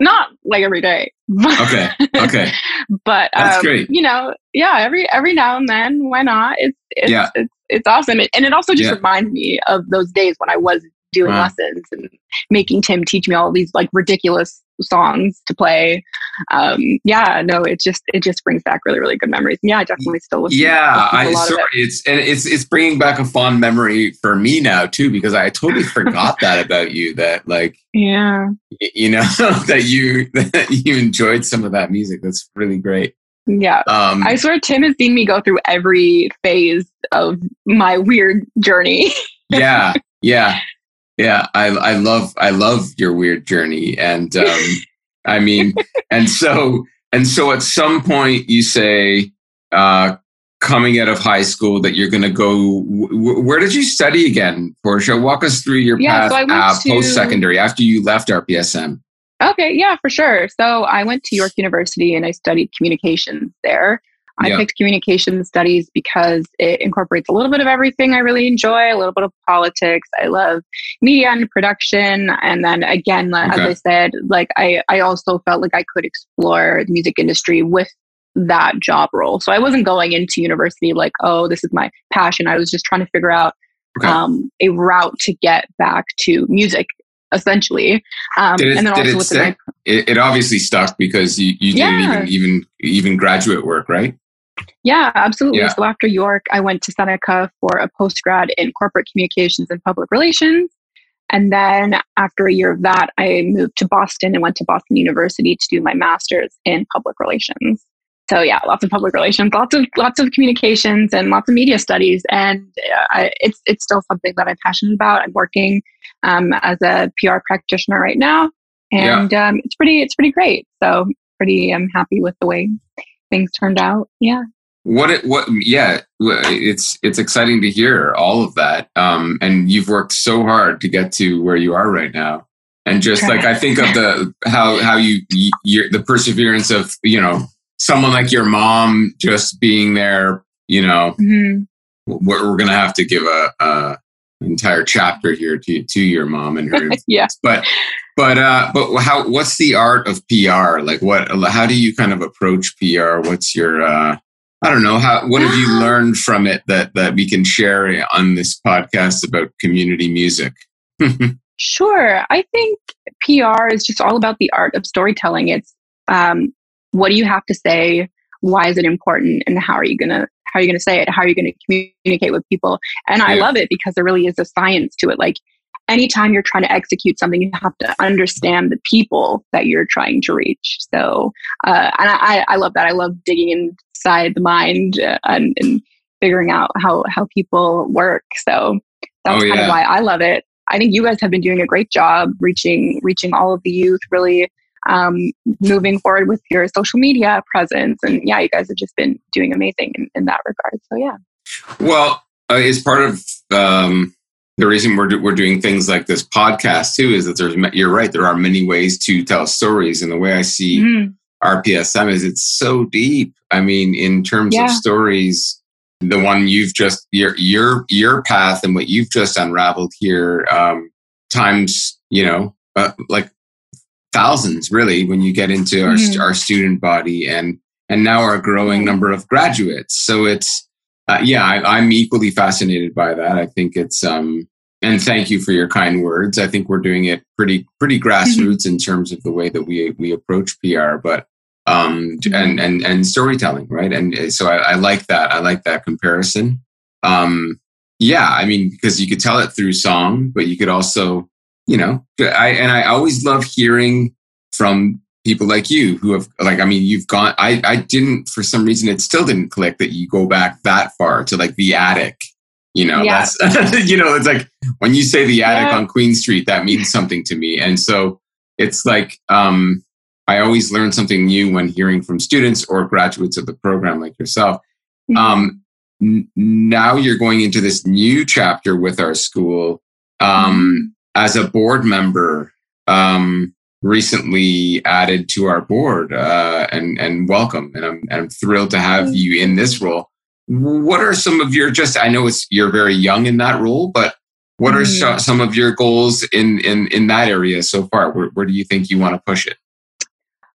Not 0.00 0.28
like 0.44 0.62
every 0.62 0.80
day. 0.82 1.12
Okay. 1.60 1.90
Okay. 2.16 2.52
but 3.04 3.30
That's 3.34 3.56
um, 3.56 3.62
great. 3.62 3.86
you 3.90 4.00
know, 4.02 4.34
yeah, 4.54 4.78
every 4.78 5.10
every 5.12 5.34
now 5.34 5.56
and 5.56 5.68
then, 5.68 6.08
why 6.08 6.22
not? 6.22 6.56
It's 6.58 6.78
it's 6.90 7.10
Yeah. 7.10 7.30
it's, 7.34 7.52
it's 7.68 7.86
awesome, 7.86 8.18
and, 8.20 8.28
and 8.34 8.44
it 8.46 8.52
also 8.52 8.72
just 8.74 8.90
Yeah. 8.90 8.94
reminds 8.96 9.30
me 9.32 9.60
of 9.68 9.86
those 9.90 10.10
days 10.12 10.34
when 10.38 10.48
I 10.50 10.56
was 10.56 10.84
doing 11.12 11.32
Wow. 11.32 11.42
lessons 11.42 11.82
and 11.92 12.08
making 12.50 12.82
Tim 12.82 13.04
teach 13.04 13.28
me 13.28 13.34
all 13.34 13.50
these 13.52 13.70
like 13.74 13.88
ridiculous 13.92 14.62
songs 14.80 15.40
to 15.46 15.54
play. 15.56 16.04
Um, 16.52 16.80
yeah, 17.02 17.42
no, 17.44 17.62
it 17.62 17.80
just 17.80 18.02
it 18.08 18.22
just 18.22 18.44
brings 18.44 18.62
back 18.62 18.80
really 18.86 19.00
really 19.00 19.16
good 19.16 19.30
memories. 19.30 19.58
Yeah, 19.62 19.78
I 19.78 19.84
definitely 19.84 20.20
still 20.20 20.42
listen. 20.42 20.58
Yeah, 20.60 20.94
listen 20.94 21.10
to 21.10 21.16
a 21.16 21.30
I 21.30 21.46
sorry, 21.46 21.62
it. 21.72 21.78
it's 21.78 22.06
and 22.06 22.20
it's 22.20 22.46
it's 22.46 22.64
bringing 22.64 22.98
back 22.98 23.18
a 23.18 23.24
fond 23.24 23.58
memory 23.60 24.12
for 24.22 24.36
me 24.36 24.60
now 24.60 24.86
too 24.86 25.10
because 25.10 25.34
I 25.34 25.50
totally 25.50 25.82
forgot 25.82 26.36
that 26.40 26.64
about 26.64 26.92
you 26.92 27.14
that 27.16 27.48
like 27.48 27.76
Yeah, 27.92 28.48
you 28.94 29.08
know 29.10 29.22
that 29.66 29.84
you 29.86 30.26
that 30.34 30.66
you 30.70 30.96
enjoyed 30.96 31.44
some 31.44 31.64
of 31.64 31.72
that 31.72 31.90
music. 31.90 32.20
That's 32.22 32.48
really 32.54 32.78
great. 32.78 33.14
yeah. 33.46 33.82
Um, 33.88 34.24
I 34.26 34.36
swear 34.36 34.60
Tim 34.60 34.82
has 34.84 34.94
seen 34.98 35.14
me 35.14 35.24
go 35.26 35.40
through 35.40 35.58
every 35.66 36.28
phase 36.44 36.88
of 37.12 37.40
my 37.66 37.96
weird 37.98 38.44
journey. 38.60 39.12
yeah, 39.50 39.94
yeah, 40.22 40.60
yeah. 41.18 41.46
I 41.54 41.66
I 41.68 41.92
love 41.94 42.32
I 42.38 42.50
love 42.50 42.86
your 42.96 43.12
weird 43.12 43.46
journey, 43.46 43.98
and 43.98 44.34
um, 44.36 44.60
I 45.26 45.38
mean, 45.40 45.74
and 46.10 46.30
so 46.30 46.84
and 47.12 47.26
so 47.26 47.52
at 47.52 47.62
some 47.62 48.02
point 48.02 48.48
you 48.48 48.62
say, 48.62 49.30
uh, 49.72 50.16
coming 50.60 50.98
out 51.00 51.08
of 51.08 51.18
high 51.18 51.42
school, 51.42 51.80
that 51.82 51.94
you're 51.94 52.10
going 52.10 52.22
to 52.22 52.30
go. 52.30 52.82
Where 52.86 53.58
did 53.58 53.74
you 53.74 53.82
study 53.82 54.26
again, 54.26 54.74
Portia? 54.82 55.16
Walk 55.16 55.44
us 55.44 55.62
through 55.62 55.78
your 55.78 56.00
Yeah, 56.00 56.28
path 56.28 56.32
so 56.48 56.54
uh, 56.54 56.78
to- 56.80 56.88
post 56.90 57.14
secondary 57.14 57.58
after 57.58 57.82
you 57.82 58.02
left 58.02 58.28
RPSM. 58.28 59.00
Okay, 59.40 59.72
yeah, 59.72 59.94
for 60.00 60.10
sure. 60.10 60.48
So 60.48 60.82
I 60.82 61.04
went 61.04 61.22
to 61.24 61.36
York 61.36 61.52
University 61.56 62.12
and 62.14 62.26
I 62.26 62.32
studied 62.32 62.70
communications 62.76 63.52
there. 63.62 64.02
I 64.40 64.48
Yeah. 64.48 64.56
picked 64.56 64.76
communication 64.76 65.44
studies 65.44 65.90
because 65.92 66.46
it 66.58 66.80
incorporates 66.80 67.28
a 67.28 67.32
little 67.32 67.50
bit 67.50 67.60
of 67.60 67.66
everything 67.66 68.14
I 68.14 68.18
really 68.18 68.46
enjoy, 68.46 68.92
a 68.94 68.96
little 68.96 69.12
bit 69.12 69.24
of 69.24 69.32
politics. 69.48 70.08
I 70.22 70.26
love 70.26 70.62
media 71.02 71.30
and 71.30 71.50
production. 71.50 72.30
And 72.42 72.64
then 72.64 72.82
again, 72.84 73.34
Okay. 73.34 73.48
as 73.50 73.58
I 73.58 73.72
said, 73.74 74.10
like 74.28 74.48
I, 74.56 74.82
I 74.88 75.00
also 75.00 75.40
felt 75.40 75.60
like 75.62 75.74
I 75.74 75.84
could 75.94 76.04
explore 76.04 76.84
the 76.86 76.92
music 76.92 77.14
industry 77.18 77.62
with 77.62 77.88
that 78.36 78.74
job 78.80 79.08
role. 79.12 79.40
So 79.40 79.50
I 79.52 79.58
wasn't 79.58 79.84
going 79.84 80.12
into 80.12 80.40
university 80.40 80.92
like, 80.92 81.12
oh, 81.22 81.48
this 81.48 81.64
is 81.64 81.70
my 81.72 81.90
passion. 82.12 82.46
I 82.46 82.56
was 82.56 82.70
just 82.70 82.84
trying 82.84 83.00
to 83.00 83.10
figure 83.10 83.32
out 83.32 83.54
Okay. 83.98 84.06
um, 84.08 84.48
a 84.60 84.68
route 84.68 85.18
to 85.20 85.32
get 85.34 85.64
back 85.78 86.04
to 86.20 86.46
music, 86.48 86.86
essentially. 87.32 88.04
Um, 88.36 88.56
Did 88.58 88.68
it, 88.68 88.76
and 88.76 88.86
then 88.86 88.92
also 88.94 89.08
it 89.08 89.16
with 89.16 89.28
the 89.30 89.34
stick? 89.34 89.58
It, 89.86 90.08
it 90.10 90.18
obviously 90.18 90.58
stuck 90.60 90.96
because 90.98 91.40
you, 91.40 91.54
you 91.58 91.72
Yeah. 91.72 91.86
didn't 91.86 92.28
even 92.28 92.28
even 92.28 92.66
even 92.80 93.16
graduate 93.16 93.66
work, 93.66 93.88
right? 93.88 94.14
Yeah, 94.84 95.12
absolutely. 95.14 95.60
Yeah. 95.60 95.68
So 95.68 95.84
after 95.84 96.06
York, 96.06 96.46
I 96.52 96.60
went 96.60 96.82
to 96.82 96.92
Seneca 96.92 97.50
for 97.60 97.78
a 97.78 97.88
postgrad 98.00 98.48
in 98.56 98.72
corporate 98.72 99.06
communications 99.12 99.68
and 99.70 99.82
public 99.82 100.10
relations. 100.10 100.70
And 101.30 101.52
then 101.52 102.00
after 102.16 102.46
a 102.46 102.52
year 102.52 102.72
of 102.72 102.82
that, 102.82 103.10
I 103.18 103.42
moved 103.46 103.76
to 103.78 103.88
Boston 103.88 104.34
and 104.34 104.42
went 104.42 104.56
to 104.56 104.64
Boston 104.64 104.96
University 104.96 105.56
to 105.56 105.66
do 105.70 105.82
my 105.82 105.92
master's 105.94 106.56
in 106.64 106.86
public 106.94 107.16
relations. 107.20 107.84
So 108.30 108.40
yeah, 108.40 108.60
lots 108.66 108.84
of 108.84 108.90
public 108.90 109.14
relations, 109.14 109.52
lots 109.54 109.74
of 109.74 109.86
lots 109.96 110.20
of 110.20 110.30
communications, 110.32 111.14
and 111.14 111.30
lots 111.30 111.48
of 111.48 111.54
media 111.54 111.78
studies. 111.78 112.22
And 112.30 112.66
uh, 112.94 113.04
I, 113.10 113.30
it's 113.40 113.60
it's 113.66 113.84
still 113.84 114.02
something 114.10 114.34
that 114.36 114.46
I'm 114.46 114.56
passionate 114.64 114.94
about. 114.94 115.22
I'm 115.22 115.32
working 115.32 115.82
um, 116.22 116.52
as 116.62 116.76
a 116.82 117.10
PR 117.18 117.38
practitioner 117.46 117.98
right 118.00 118.18
now, 118.18 118.50
Yeah. 118.90 119.20
and 119.22 119.32
um, 119.34 119.60
it's 119.64 119.74
pretty 119.76 120.02
it's 120.02 120.14
pretty 120.14 120.32
great. 120.32 120.66
So 120.82 121.06
pretty 121.38 121.70
I'm 121.70 121.88
happy 121.94 122.20
with 122.20 122.34
the 122.40 122.46
way 122.46 122.68
things 123.30 123.50
turned 123.52 123.78
out. 123.78 124.08
Yeah. 124.20 124.42
What 124.84 125.10
it 125.10 125.24
what 125.26 125.48
yeah, 125.50 126.00
it's 126.20 126.98
it's 127.02 127.18
exciting 127.18 127.60
to 127.62 127.70
hear 127.70 128.14
all 128.14 128.42
of 128.42 128.54
that. 128.54 128.88
Um, 128.96 129.38
and 129.40 129.70
you've 129.70 129.88
worked 129.88 130.12
so 130.12 130.42
hard 130.42 130.80
to 130.80 130.88
get 130.88 131.12
to 131.12 131.42
where 131.42 131.56
you 131.56 131.74
are 131.74 131.90
right 131.90 132.12
now. 132.12 132.46
And 132.86 133.02
just 133.02 133.22
like 133.24 133.44
I 133.44 133.54
think 133.54 133.78
of 133.78 133.92
the 133.94 134.32
how 134.46 134.80
how 134.80 134.96
you 134.96 135.20
the 135.28 136.02
perseverance 136.06 136.70
of 136.70 136.94
you 137.02 137.20
know 137.20 137.46
someone 137.78 138.12
like 138.12 138.32
your 138.32 138.46
mom 138.46 139.14
just 139.18 139.60
being 139.60 139.94
there. 139.94 140.44
You 140.68 140.86
know, 140.86 141.14
hmm 141.18 141.64
we're, 142.08 142.50
we're 142.50 142.56
gonna 142.56 142.72
have 142.72 142.94
to 142.94 143.04
give 143.04 143.22
a, 143.22 143.52
a 143.60 143.98
entire 144.40 144.84
chapter 144.84 145.32
here 145.32 145.58
to 145.58 145.82
to 145.82 146.00
your 146.00 146.26
mom 146.26 146.56
and 146.56 146.70
her 146.70 146.90
yeah. 147.06 147.26
but 147.42 147.64
but 148.18 148.36
uh, 148.36 148.72
but 148.74 148.96
how? 148.96 149.28
What's 149.28 149.58
the 149.58 149.76
art 149.76 150.08
of 150.08 150.26
PR? 150.26 150.80
Like, 150.80 151.00
what? 151.00 151.30
How 151.48 151.66
do 151.68 151.80
you 151.80 151.94
kind 151.94 152.12
of 152.12 152.20
approach 152.20 152.76
PR? 152.78 153.20
What's 153.20 153.54
your? 153.54 153.80
Uh, 153.80 154.18
I 154.60 154.70
don't 154.70 154.82
know. 154.82 154.98
How? 154.98 155.28
What 155.28 155.40
have 155.40 155.54
you 155.54 155.78
learned 155.78 156.16
from 156.16 156.44
it 156.48 156.64
that 156.66 156.94
that 156.94 157.14
we 157.14 157.30
can 157.30 157.44
share 157.44 158.04
on 158.12 158.34
this 158.34 158.60
podcast 158.60 159.24
about 159.24 159.52
community 159.60 160.12
music? 160.12 160.52
sure. 161.60 162.24
I 162.28 162.44
think 162.50 162.80
PR 163.20 163.68
is 163.72 163.86
just 163.86 164.00
all 164.00 164.16
about 164.16 164.38
the 164.40 164.50
art 164.52 164.74
of 164.74 164.84
storytelling. 164.84 165.46
It's 165.46 165.72
um, 166.08 166.52
what 166.90 167.10
do 167.10 167.14
you 167.14 167.24
have 167.24 167.46
to 167.46 167.54
say? 167.54 168.08
Why 168.40 168.66
is 168.66 168.78
it 168.78 168.84
important? 168.84 169.44
And 169.46 169.60
how 169.60 169.74
are 169.74 169.84
you 169.84 169.96
gonna 169.96 170.26
how 170.46 170.58
are 170.58 170.62
you 170.62 170.68
gonna 170.68 170.80
say 170.80 171.00
it? 171.00 171.08
How 171.08 171.22
are 171.22 171.28
you 171.28 171.36
gonna 171.36 171.52
communicate 172.04 172.32
with 172.32 172.42
people? 172.48 172.80
And 173.06 173.22
I 173.22 173.34
love 173.34 173.56
it 173.56 173.68
because 173.68 173.94
there 173.94 174.02
really 174.02 174.26
is 174.26 174.40
a 174.40 174.44
science 174.44 174.96
to 174.96 175.08
it. 175.08 175.20
Like 175.20 175.36
anytime 175.88 176.32
you're 176.32 176.42
trying 176.42 176.62
to 176.62 176.72
execute 176.72 177.18
something, 177.18 177.42
you 177.42 177.50
have 177.54 177.76
to 177.78 177.94
understand 178.00 178.70
the 178.70 178.78
people 178.84 179.44
that 179.52 179.66
you're 179.66 179.86
trying 179.86 180.20
to 180.22 180.34
reach. 180.34 180.78
So, 180.94 181.32
uh, 181.66 181.90
and 181.98 182.10
I, 182.10 182.44
I 182.48 182.56
love 182.56 182.74
that. 182.74 182.86
I 182.86 182.92
love 182.92 183.12
digging 183.24 183.76
inside 183.94 184.34
the 184.34 184.40
mind 184.40 185.00
uh, 185.00 185.18
and, 185.24 185.56
and, 185.60 185.82
figuring 186.20 186.50
out 186.50 186.68
how, 186.82 187.04
how 187.08 187.28
people 187.32 187.86
work. 187.92 188.24
So 188.38 188.80
that's 189.24 189.44
oh, 189.44 189.48
kind 189.48 189.60
of 189.60 189.68
why 189.68 189.82
I 189.82 190.00
love 190.00 190.20
it. 190.20 190.42
I 190.68 190.76
think 190.76 190.92
you 190.92 191.04
guys 191.04 191.20
have 191.20 191.30
been 191.30 191.40
doing 191.40 191.60
a 191.60 191.66
great 191.66 191.92
job 191.92 192.32
reaching, 192.40 192.98
reaching 193.04 193.32
all 193.32 193.54
of 193.54 193.62
the 193.62 193.70
youth, 193.70 194.00
really 194.10 194.50
um, 194.88 195.30
moving 195.60 196.00
forward 196.00 196.26
with 196.26 196.42
your 196.50 196.66
social 196.66 196.98
media 196.98 197.40
presence. 197.48 198.00
And 198.02 198.20
yeah, 198.24 198.40
you 198.40 198.48
guys 198.48 198.66
have 198.66 198.76
just 198.76 198.96
been 198.96 199.20
doing 199.30 199.52
amazing 199.52 199.92
in, 199.94 200.10
in 200.16 200.24
that 200.24 200.40
regard. 200.44 200.80
So 200.92 200.96
yeah. 200.96 201.16
Well, 201.78 202.20
uh, 202.50 202.54
as 202.54 202.82
part 202.82 203.02
of, 203.02 203.22
um, 203.52 204.12
the 204.58 204.66
reason 204.66 204.96
we're, 204.96 205.06
do, 205.06 205.22
we're 205.22 205.34
doing 205.34 205.60
things 205.60 205.88
like 205.88 206.06
this 206.06 206.22
podcast 206.22 206.94
too 206.94 207.10
is 207.10 207.24
that 207.24 207.38
there's 207.38 207.54
you're 207.72 207.94
right 207.94 208.12
there 208.12 208.26
are 208.26 208.36
many 208.36 208.66
ways 208.66 208.98
to 208.98 209.24
tell 209.24 209.46
stories 209.46 210.02
and 210.02 210.12
the 210.12 210.18
way 210.18 210.34
i 210.34 210.42
see 210.42 210.80
mm. 210.80 211.14
rpsm 211.42 212.10
is 212.10 212.24
it's 212.24 212.44
so 212.44 212.84
deep 212.84 213.34
i 213.50 213.60
mean 213.60 213.94
in 213.94 214.22
terms 214.22 214.54
yeah. 214.54 214.64
of 214.64 214.70
stories 214.70 215.62
the 216.00 216.20
one 216.20 216.46
you've 216.46 216.74
just 216.74 217.06
your 217.12 217.34
your 217.38 217.84
your 217.88 218.22
path 218.22 218.62
and 218.62 218.74
what 218.74 218.88
you've 218.88 219.10
just 219.10 219.36
unraveled 219.36 219.92
here 219.98 220.46
um, 220.50 220.90
times 221.32 221.98
you 222.10 222.24
know 222.24 222.54
uh, 222.76 222.92
like 223.08 223.30
thousands 224.12 224.70
really 224.70 225.04
when 225.04 225.22
you 225.22 225.32
get 225.32 225.50
into 225.50 225.76
mm. 225.76 226.18
our, 226.18 226.26
our 226.26 226.34
student 226.34 226.80
body 226.80 227.28
and 227.28 227.58
and 227.88 228.04
now 228.04 228.20
our 228.20 228.38
growing 228.38 228.84
number 228.84 229.10
of 229.10 229.26
graduates 229.28 229.98
so 229.98 230.24
it's 230.24 230.67
uh, 231.08 231.20
yeah, 231.22 231.44
I, 231.44 231.78
am 231.78 231.90
equally 231.90 232.30
fascinated 232.30 232.94
by 232.94 233.14
that. 233.14 233.38
I 233.38 233.46
think 233.46 233.76
it's 233.76 234.04
um, 234.04 234.46
and 234.82 235.02
thank 235.02 235.30
you 235.30 235.40
for 235.40 235.52
your 235.52 235.68
kind 235.68 236.02
words. 236.02 236.38
I 236.38 236.46
think 236.46 236.68
we're 236.68 236.78
doing 236.78 237.06
it 237.06 237.22
pretty 237.36 237.66
pretty 237.78 237.98
grassroots 238.06 238.66
in 238.66 238.78
terms 238.78 239.10
of 239.10 239.22
the 239.22 239.32
way 239.32 239.48
that 239.48 239.62
we 239.62 239.94
we 239.98 240.12
approach 240.12 240.58
PR, 240.60 240.96
but 240.96 241.26
um, 241.66 242.18
and 242.32 242.60
and 242.60 242.84
and 242.84 243.06
storytelling, 243.06 243.68
right? 243.68 243.92
And 243.92 244.16
uh, 244.18 244.30
so 244.30 244.48
I, 244.48 244.56
I 244.56 244.74
like 244.74 245.06
that. 245.06 245.32
I 245.32 245.38
like 245.40 245.64
that 245.64 245.84
comparison. 245.84 246.60
Um, 247.02 247.58
yeah, 247.98 248.28
I 248.28 248.44
mean, 248.44 248.70
because 248.70 249.00
you 249.00 249.08
could 249.08 249.20
tell 249.20 249.38
it 249.38 249.48
through 249.48 249.72
song, 249.72 250.30
but 250.34 250.46
you 250.46 250.56
could 250.56 250.68
also, 250.68 251.28
you 251.66 251.76
know, 251.76 252.04
I 252.20 252.50
and 252.50 252.70
I 252.70 252.84
always 252.84 253.24
love 253.24 253.44
hearing 253.44 254.14
from 254.52 255.00
people 255.28 255.46
like 255.46 255.68
you 255.68 255.98
who 255.98 256.14
have 256.14 256.26
like 256.40 256.58
i 256.58 256.64
mean 256.64 256.82
you've 256.82 257.06
gone 257.06 257.34
i 257.36 257.60
i 257.64 257.76
didn't 257.76 258.26
for 258.30 258.42
some 258.42 258.64
reason 258.64 258.88
it 258.88 258.98
still 258.98 259.26
didn't 259.26 259.50
click 259.50 259.76
that 259.76 259.92
you 259.92 260.08
go 260.08 260.26
back 260.26 260.62
that 260.62 260.90
far 260.96 261.22
to 261.22 261.36
like 261.36 261.54
the 261.56 261.74
attic 261.74 262.18
you 262.72 262.86
know 262.86 263.02
yeah. 263.02 263.26
that's 263.38 263.90
you 263.90 263.94
know 263.94 264.14
it's 264.14 264.26
like 264.26 264.48
when 264.78 264.94
you 264.94 265.02
say 265.02 265.26
the 265.26 265.42
attic 265.42 265.70
yeah. 265.70 265.76
on 265.76 265.86
queen 265.86 266.14
street 266.14 266.46
that 266.46 266.64
means 266.64 266.90
something 266.90 267.22
to 267.22 267.36
me 267.36 267.60
and 267.60 267.78
so 267.78 268.18
it's 268.56 268.86
like 268.86 269.18
um 269.28 269.84
i 270.28 270.38
always 270.38 270.72
learn 270.72 270.90
something 270.92 271.26
new 271.26 271.52
when 271.52 271.68
hearing 271.68 272.00
from 272.00 272.18
students 272.18 272.64
or 272.64 272.88
graduates 272.88 273.36
of 273.36 273.44
the 273.44 273.52
program 273.52 274.00
like 274.00 274.18
yourself 274.18 274.56
mm-hmm. 275.10 275.18
um 275.18 275.60
n- 276.00 276.26
now 276.36 276.96
you're 276.96 277.18
going 277.18 277.42
into 277.42 277.60
this 277.60 277.86
new 277.86 278.24
chapter 278.24 278.74
with 278.76 278.98
our 278.98 279.14
school 279.14 279.82
um 280.20 280.54
mm-hmm. 280.54 280.86
as 281.22 281.36
a 281.36 281.46
board 281.48 281.84
member 281.84 282.50
um 282.86 283.54
recently 283.82 284.82
added 284.84 285.28
to 285.30 285.44
our 285.46 285.60
board 285.60 286.12
uh, 286.12 286.66
and 286.72 286.98
and 286.98 287.28
welcome 287.28 287.72
and 287.74 287.84
I'm 287.84 288.02
and 288.10 288.22
I'm 288.22 288.28
thrilled 288.28 288.70
to 288.72 288.78
have 288.78 289.14
you 289.14 289.42
in 289.42 289.56
this 289.56 289.80
role. 289.80 290.10
What 290.46 291.00
are 291.00 291.14
some 291.14 291.40
of 291.40 291.54
your 291.54 291.70
just 291.70 291.96
I 291.96 292.08
know 292.08 292.26
it's 292.26 292.46
you're 292.50 292.72
very 292.72 292.94
young 292.94 293.26
in 293.26 293.36
that 293.36 293.60
role, 293.60 293.88
but 293.88 294.16
what 294.56 294.74
are 294.74 294.80
mm. 294.80 295.20
some 295.20 295.40
of 295.40 295.54
your 295.54 295.72
goals 295.72 296.24
in 296.32 296.60
in 296.60 296.88
in 296.88 297.06
that 297.06 297.28
area 297.28 297.62
so 297.62 297.86
far? 297.86 298.12
Where, 298.12 298.30
where 298.34 298.46
do 298.46 298.52
you 298.52 298.64
think 298.64 298.90
you 298.90 298.98
want 298.98 299.14
to 299.14 299.22
push 299.24 299.46
it? 299.46 299.56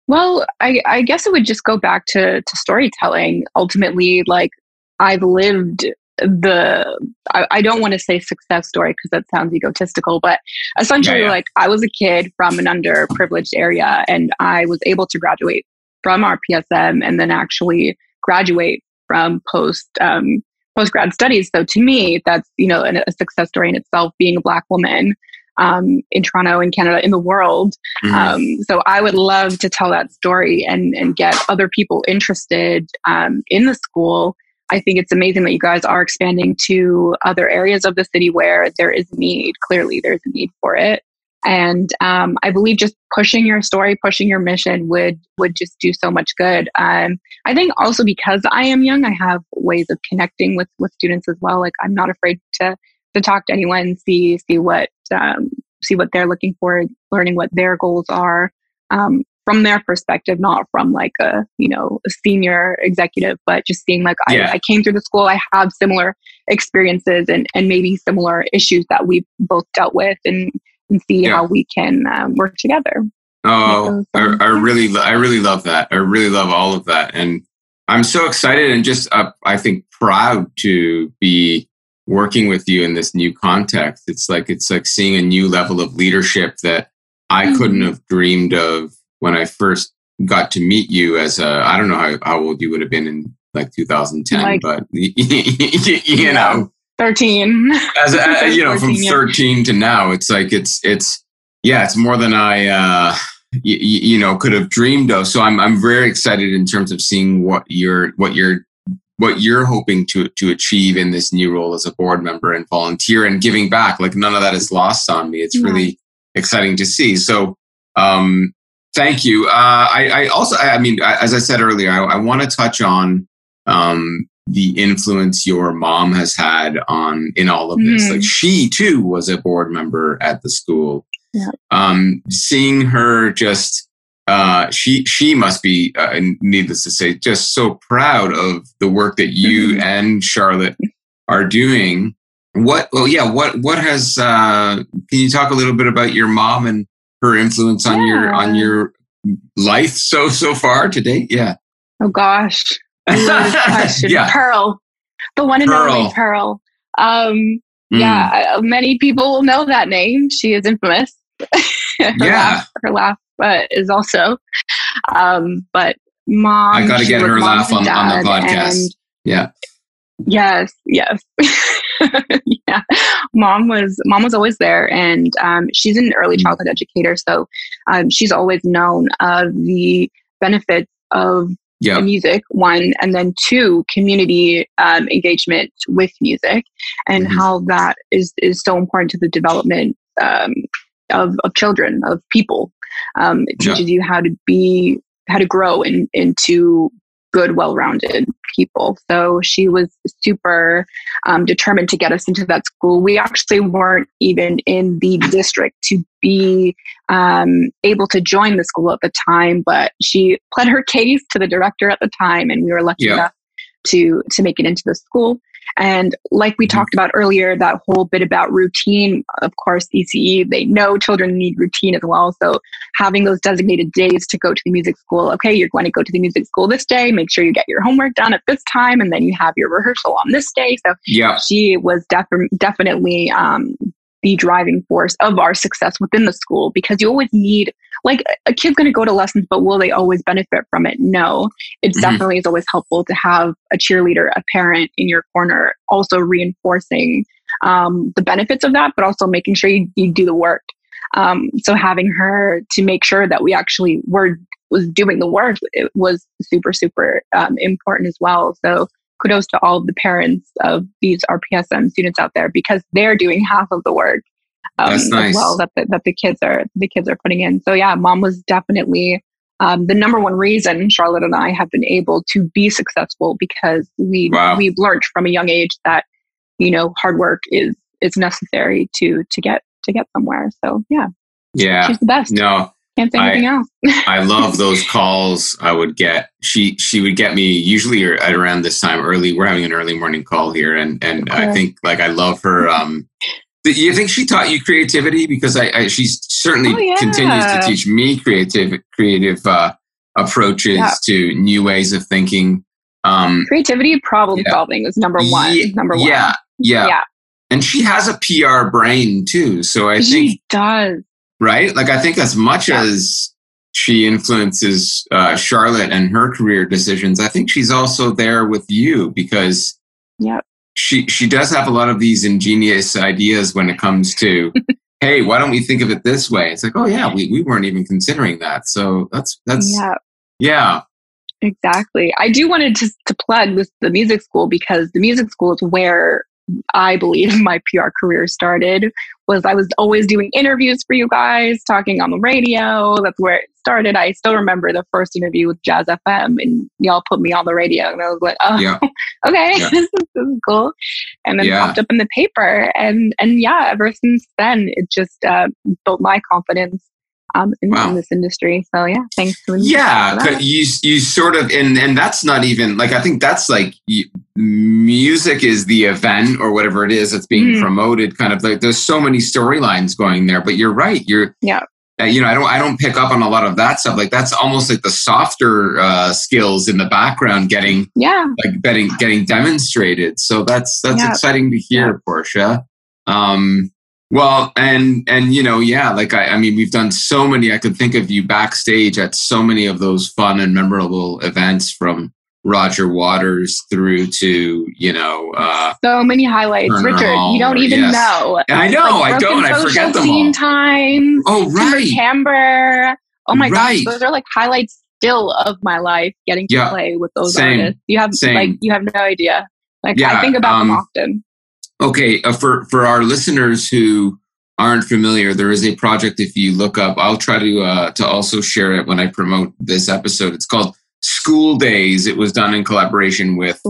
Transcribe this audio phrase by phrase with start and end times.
[0.08, 3.44] Well, I, I guess it would just go back to to storytelling.
[3.54, 4.50] Ultimately, like
[4.98, 5.86] I've lived
[6.18, 6.98] the
[7.32, 10.40] I, I don't want to say success story because that sounds egotistical, but
[10.78, 11.30] essentially, yeah, yeah.
[11.30, 15.66] like I was a kid from an underprivileged area, and I was able to graduate
[16.02, 20.42] from RPSM and then actually graduate from post um,
[20.76, 21.50] post grad studies.
[21.54, 24.12] So to me, that's you know a success story in itself.
[24.18, 25.14] Being a black woman
[25.58, 27.74] um, in Toronto, in Canada, in the world.
[28.04, 28.14] Mm-hmm.
[28.14, 32.88] Um, so I would love to tell that story and and get other people interested
[33.06, 34.36] um, in the school
[34.72, 38.30] I think it's amazing that you guys are expanding to other areas of the city
[38.30, 39.54] where there is need.
[39.60, 41.02] Clearly, there's a need for it.
[41.44, 45.92] And um, I believe just pushing your story, pushing your mission would would just do
[45.92, 46.70] so much good.
[46.78, 50.92] Um, I think also because I am young, I have ways of connecting with with
[50.94, 51.60] students as well.
[51.60, 52.76] Like I'm not afraid to
[53.14, 55.50] to talk to anyone, see see what um,
[55.82, 58.52] see what they're looking for, learning what their goals are.
[58.90, 63.84] Um, from their perspective, not from like a, you know, a senior executive, but just
[63.84, 64.50] seeing like yeah.
[64.50, 66.14] I, I, came through the school, I have similar
[66.48, 70.52] experiences and, and maybe similar issues that we've both dealt with and,
[70.90, 71.36] and see yeah.
[71.36, 73.04] how we can um, work together.
[73.44, 75.88] Oh, I, I, really, I really love that.
[75.90, 77.12] I really love all of that.
[77.14, 77.42] And
[77.88, 81.68] I'm so excited and just, uh, I think proud to be
[82.06, 84.04] working with you in this new context.
[84.06, 86.90] It's like, it's like seeing a new level of leadership that
[87.30, 87.56] I mm-hmm.
[87.56, 91.88] couldn't have dreamed of when I first got to meet you as a, I don't
[91.88, 96.72] know how, how old you would have been in like 2010, like, but you know,
[96.98, 97.70] 13.
[98.04, 99.64] As a, you know, 14, from 13 yeah.
[99.64, 101.24] to now, it's like, it's, it's,
[101.62, 103.14] yeah, it's more than I, uh,
[103.62, 105.28] you, you know, could have dreamed of.
[105.28, 108.66] So I'm, I'm very excited in terms of seeing what you're, what you're,
[109.18, 112.68] what you're hoping to, to achieve in this new role as a board member and
[112.68, 114.00] volunteer and giving back.
[114.00, 115.42] Like none of that is lost on me.
[115.42, 115.70] It's yeah.
[115.70, 116.00] really
[116.34, 117.14] exciting to see.
[117.16, 117.56] So,
[117.94, 118.52] um,
[118.94, 119.46] Thank you.
[119.46, 122.80] Uh, I, I, also, I mean, as I said earlier, I, I want to touch
[122.80, 123.26] on
[123.66, 128.04] um, the influence your mom has had on in all of this.
[128.04, 128.10] Mm.
[128.10, 131.06] Like she too was a board member at the school.
[131.32, 131.50] Yeah.
[131.70, 133.88] Um, seeing her just,
[134.26, 139.16] uh, she she must be, uh, needless to say, just so proud of the work
[139.16, 139.80] that you mm-hmm.
[139.80, 140.76] and Charlotte
[141.28, 142.14] are doing.
[142.54, 142.90] What?
[142.92, 143.30] Well, yeah.
[143.30, 143.56] What?
[143.62, 144.18] What has?
[144.18, 146.86] Uh, can you talk a little bit about your mom and
[147.22, 148.92] her influence on your on your
[149.56, 151.28] life so so far to date?
[151.30, 151.54] Yeah.
[152.02, 152.64] Oh gosh.
[153.08, 154.30] Yeah.
[154.32, 154.80] Pearl.
[155.36, 155.92] The one and Pearl.
[155.92, 156.60] only Pearl.
[156.98, 157.60] Um,
[157.92, 157.98] Mm.
[158.00, 160.30] Yeah, many people will know that name.
[160.30, 161.14] She is infamous.
[161.42, 161.48] her
[161.98, 162.14] Yeah.
[162.20, 164.38] laugh, her laugh uh, is also.
[165.14, 168.70] Um, but mom, I gotta get her laugh on- on the podcast.
[168.84, 169.50] and Yeah.
[170.24, 171.22] Yes, yes.
[172.68, 172.82] yeah.
[173.34, 176.42] Mom was mom was always there and um, she's an early Mm.
[176.42, 177.48] childhood educator, so
[177.90, 180.10] um, she's always known of the
[180.40, 182.00] benefits of Yeah.
[182.00, 186.64] music, one, and then two, community um, engagement with music
[187.08, 187.36] and Mhm.
[187.36, 190.54] how that is is so important to the development um,
[191.10, 192.72] of, of children, of people.
[193.18, 193.74] Um, it Yeah.
[193.74, 196.90] teaches you how to be how to grow in, into
[197.32, 198.98] good, well-rounded people.
[199.10, 199.88] So she was
[200.20, 200.86] super
[201.26, 203.00] um, determined to get us into that school.
[203.00, 206.76] We actually weren't even in the district to be
[207.08, 211.38] um, able to join the school at the time, but she pled her case to
[211.38, 213.14] the director at the time, and we were lucky Yeah.
[213.14, 213.32] enough
[213.84, 215.40] to to make it into the school.
[215.78, 216.70] And like we Mhm.
[216.70, 221.58] talked about earlier, that whole bit about routine, of course, ECE, they know children need
[221.58, 222.34] routine as well.
[222.42, 222.60] So
[222.96, 226.02] having those designated days to go to the music school, okay, you're going to go
[226.02, 228.62] to the music school this day, make sure you get your homework done at this
[228.72, 230.76] time, and then you have your rehearsal on this day.
[230.86, 231.38] So Yeah.
[231.38, 232.26] she was def-
[232.58, 233.74] definitely um,
[234.22, 238.52] the driving force of our success within the school because you always need like a
[238.52, 240.96] kid's going to go to lessons but will they always benefit from it?
[240.98, 241.48] No.
[241.82, 242.00] It Mhm.
[242.00, 247.24] definitely is always helpful to have a cheerleader a parent in your corner also reinforcing
[247.64, 250.62] um, the benefits of that but also making sure you, you do the work.
[251.14, 254.38] Um, so having her to make sure that we actually were
[254.70, 258.56] was doing the work it was super super um, important as well.
[258.64, 258.88] So
[259.22, 263.44] kudos to all of the parents of these RPSM students out there because they're doing
[263.44, 264.22] half of the work
[264.78, 265.30] um, That's nice.
[265.30, 267.60] as well that the, that the kids are the kids are putting in.
[267.62, 269.22] So yeah, mom was definitely
[269.60, 273.88] um, the number one reason Charlotte and I have been able to be successful because
[273.98, 274.56] we Wow.
[274.56, 276.04] we've learned from a young age that
[276.58, 280.48] you know hard work is is necessary to to get to get somewhere.
[280.64, 281.06] So yeah,
[281.54, 281.86] Yeah.
[281.86, 282.32] she's the best.
[282.32, 283.68] No, Can't say I- anything else.
[284.06, 286.30] I love those calls I would get.
[286.40, 289.32] She she would get me usually at around this time early.
[289.32, 292.68] We're having an early morning call here, and and I think like I love her.
[292.68, 293.08] Um,
[293.70, 295.26] you think she taught you creativity?
[295.26, 296.96] Because I, I she certainly Oh, yeah.
[296.96, 299.72] continues to teach me creative creative uh,
[300.18, 300.94] approaches Yeah.
[301.04, 302.64] to new ways of thinking.
[303.04, 304.50] Um, Creativity, problem Yeah.
[304.52, 305.56] solving is number one.
[305.74, 306.06] Number one.
[306.06, 307.00] Yeah, yeah, Yeah.
[307.50, 309.62] And she has a PR brain too.
[309.62, 311.02] So I think she does.
[311.40, 311.74] right?
[311.76, 313.28] Like I think as much as
[313.72, 319.10] she influences uh, Charlotte and her career decisions, I think she's also there with you
[319.10, 319.78] because
[320.18, 320.44] Yep.
[320.74, 324.52] She she does have a lot of these ingenious ideas when it comes to
[325.02, 326.52] hey, why don't we think of it this way?
[326.52, 328.68] It's like, oh yeah, we, we weren't even considering that.
[328.68, 329.94] So that's that's yeah.
[330.38, 330.82] Yeah.
[331.42, 332.14] Exactly.
[332.18, 335.62] I do wanted to, to plug this the music school because the music school is
[335.62, 336.24] where
[336.74, 338.92] I believe my PR career started.
[339.28, 342.96] Was I was always doing interviews for you guys, talking on the radio.
[343.02, 343.94] That's where it started.
[343.94, 347.54] I still remember the first interview with Jazz FM, and y'all put me on the
[347.54, 348.78] radio, and I was like, oh, Yeah.
[349.28, 349.68] okay, Yeah.
[349.70, 350.72] this, is, this is cool.
[351.24, 351.66] And then Yeah.
[351.66, 355.48] popped up in the paper, and and yeah, ever since then, it just uh,
[355.84, 356.82] built my confidence
[357.34, 357.90] um, in, Wow.
[357.90, 358.64] in this industry.
[358.74, 362.92] So yeah, thanks to Yeah, you you sort of and and that's not even like
[362.92, 363.74] I think that's like
[364.36, 367.60] music is the event or whatever it is that's being Mhm.
[367.60, 368.16] promoted.
[368.18, 371.02] Kind of like there's so many storylines going there, but you're right.
[371.06, 371.60] You're Yeah.
[372.00, 373.98] Uh, you know, I don't I don't pick up on a lot of that stuff.
[373.98, 378.88] Like that's almost like the softer uh, skills in the background getting Yeah, like getting
[378.98, 380.18] getting demonstrated.
[380.18, 381.10] So that's that's Yeah.
[381.10, 382.64] exciting to hear, Portia.
[383.06, 383.70] Um,
[384.12, 387.50] well, and and you know, yeah, like I, I mean, we've done so many.
[387.52, 391.72] I could think of you backstage at so many of those fun and memorable events,
[391.72, 392.12] from
[392.44, 395.32] Roger Waters through to you know.
[395.36, 396.68] Uh, so many highlights.
[396.74, 397.94] Turner Richard, Hall, you don't even yes.
[397.94, 398.42] know.
[398.50, 399.44] I know Like I don't.
[399.46, 400.32] I forget them all.
[400.32, 402.96] Times, Oh Timber right, Timbre.
[403.28, 403.82] Oh my Right.
[403.84, 406.12] gosh, those are like highlights still of my life.
[406.26, 406.68] Getting to Yeah.
[406.68, 407.60] play with those Same.
[407.60, 407.80] artists.
[407.86, 408.34] You have Same.
[408.34, 409.48] like you have no idea.
[409.82, 411.24] Like Yeah, I think about them um, often.
[411.82, 414.18] Okay, uh, for for our listeners who
[414.58, 416.20] aren't familiar, there is a project.
[416.20, 419.52] If you look up, I'll try to uh, to also share it when I promote
[419.58, 420.32] this episode.
[420.32, 422.06] It's called School Days.
[422.06, 423.60] It was done in collaboration with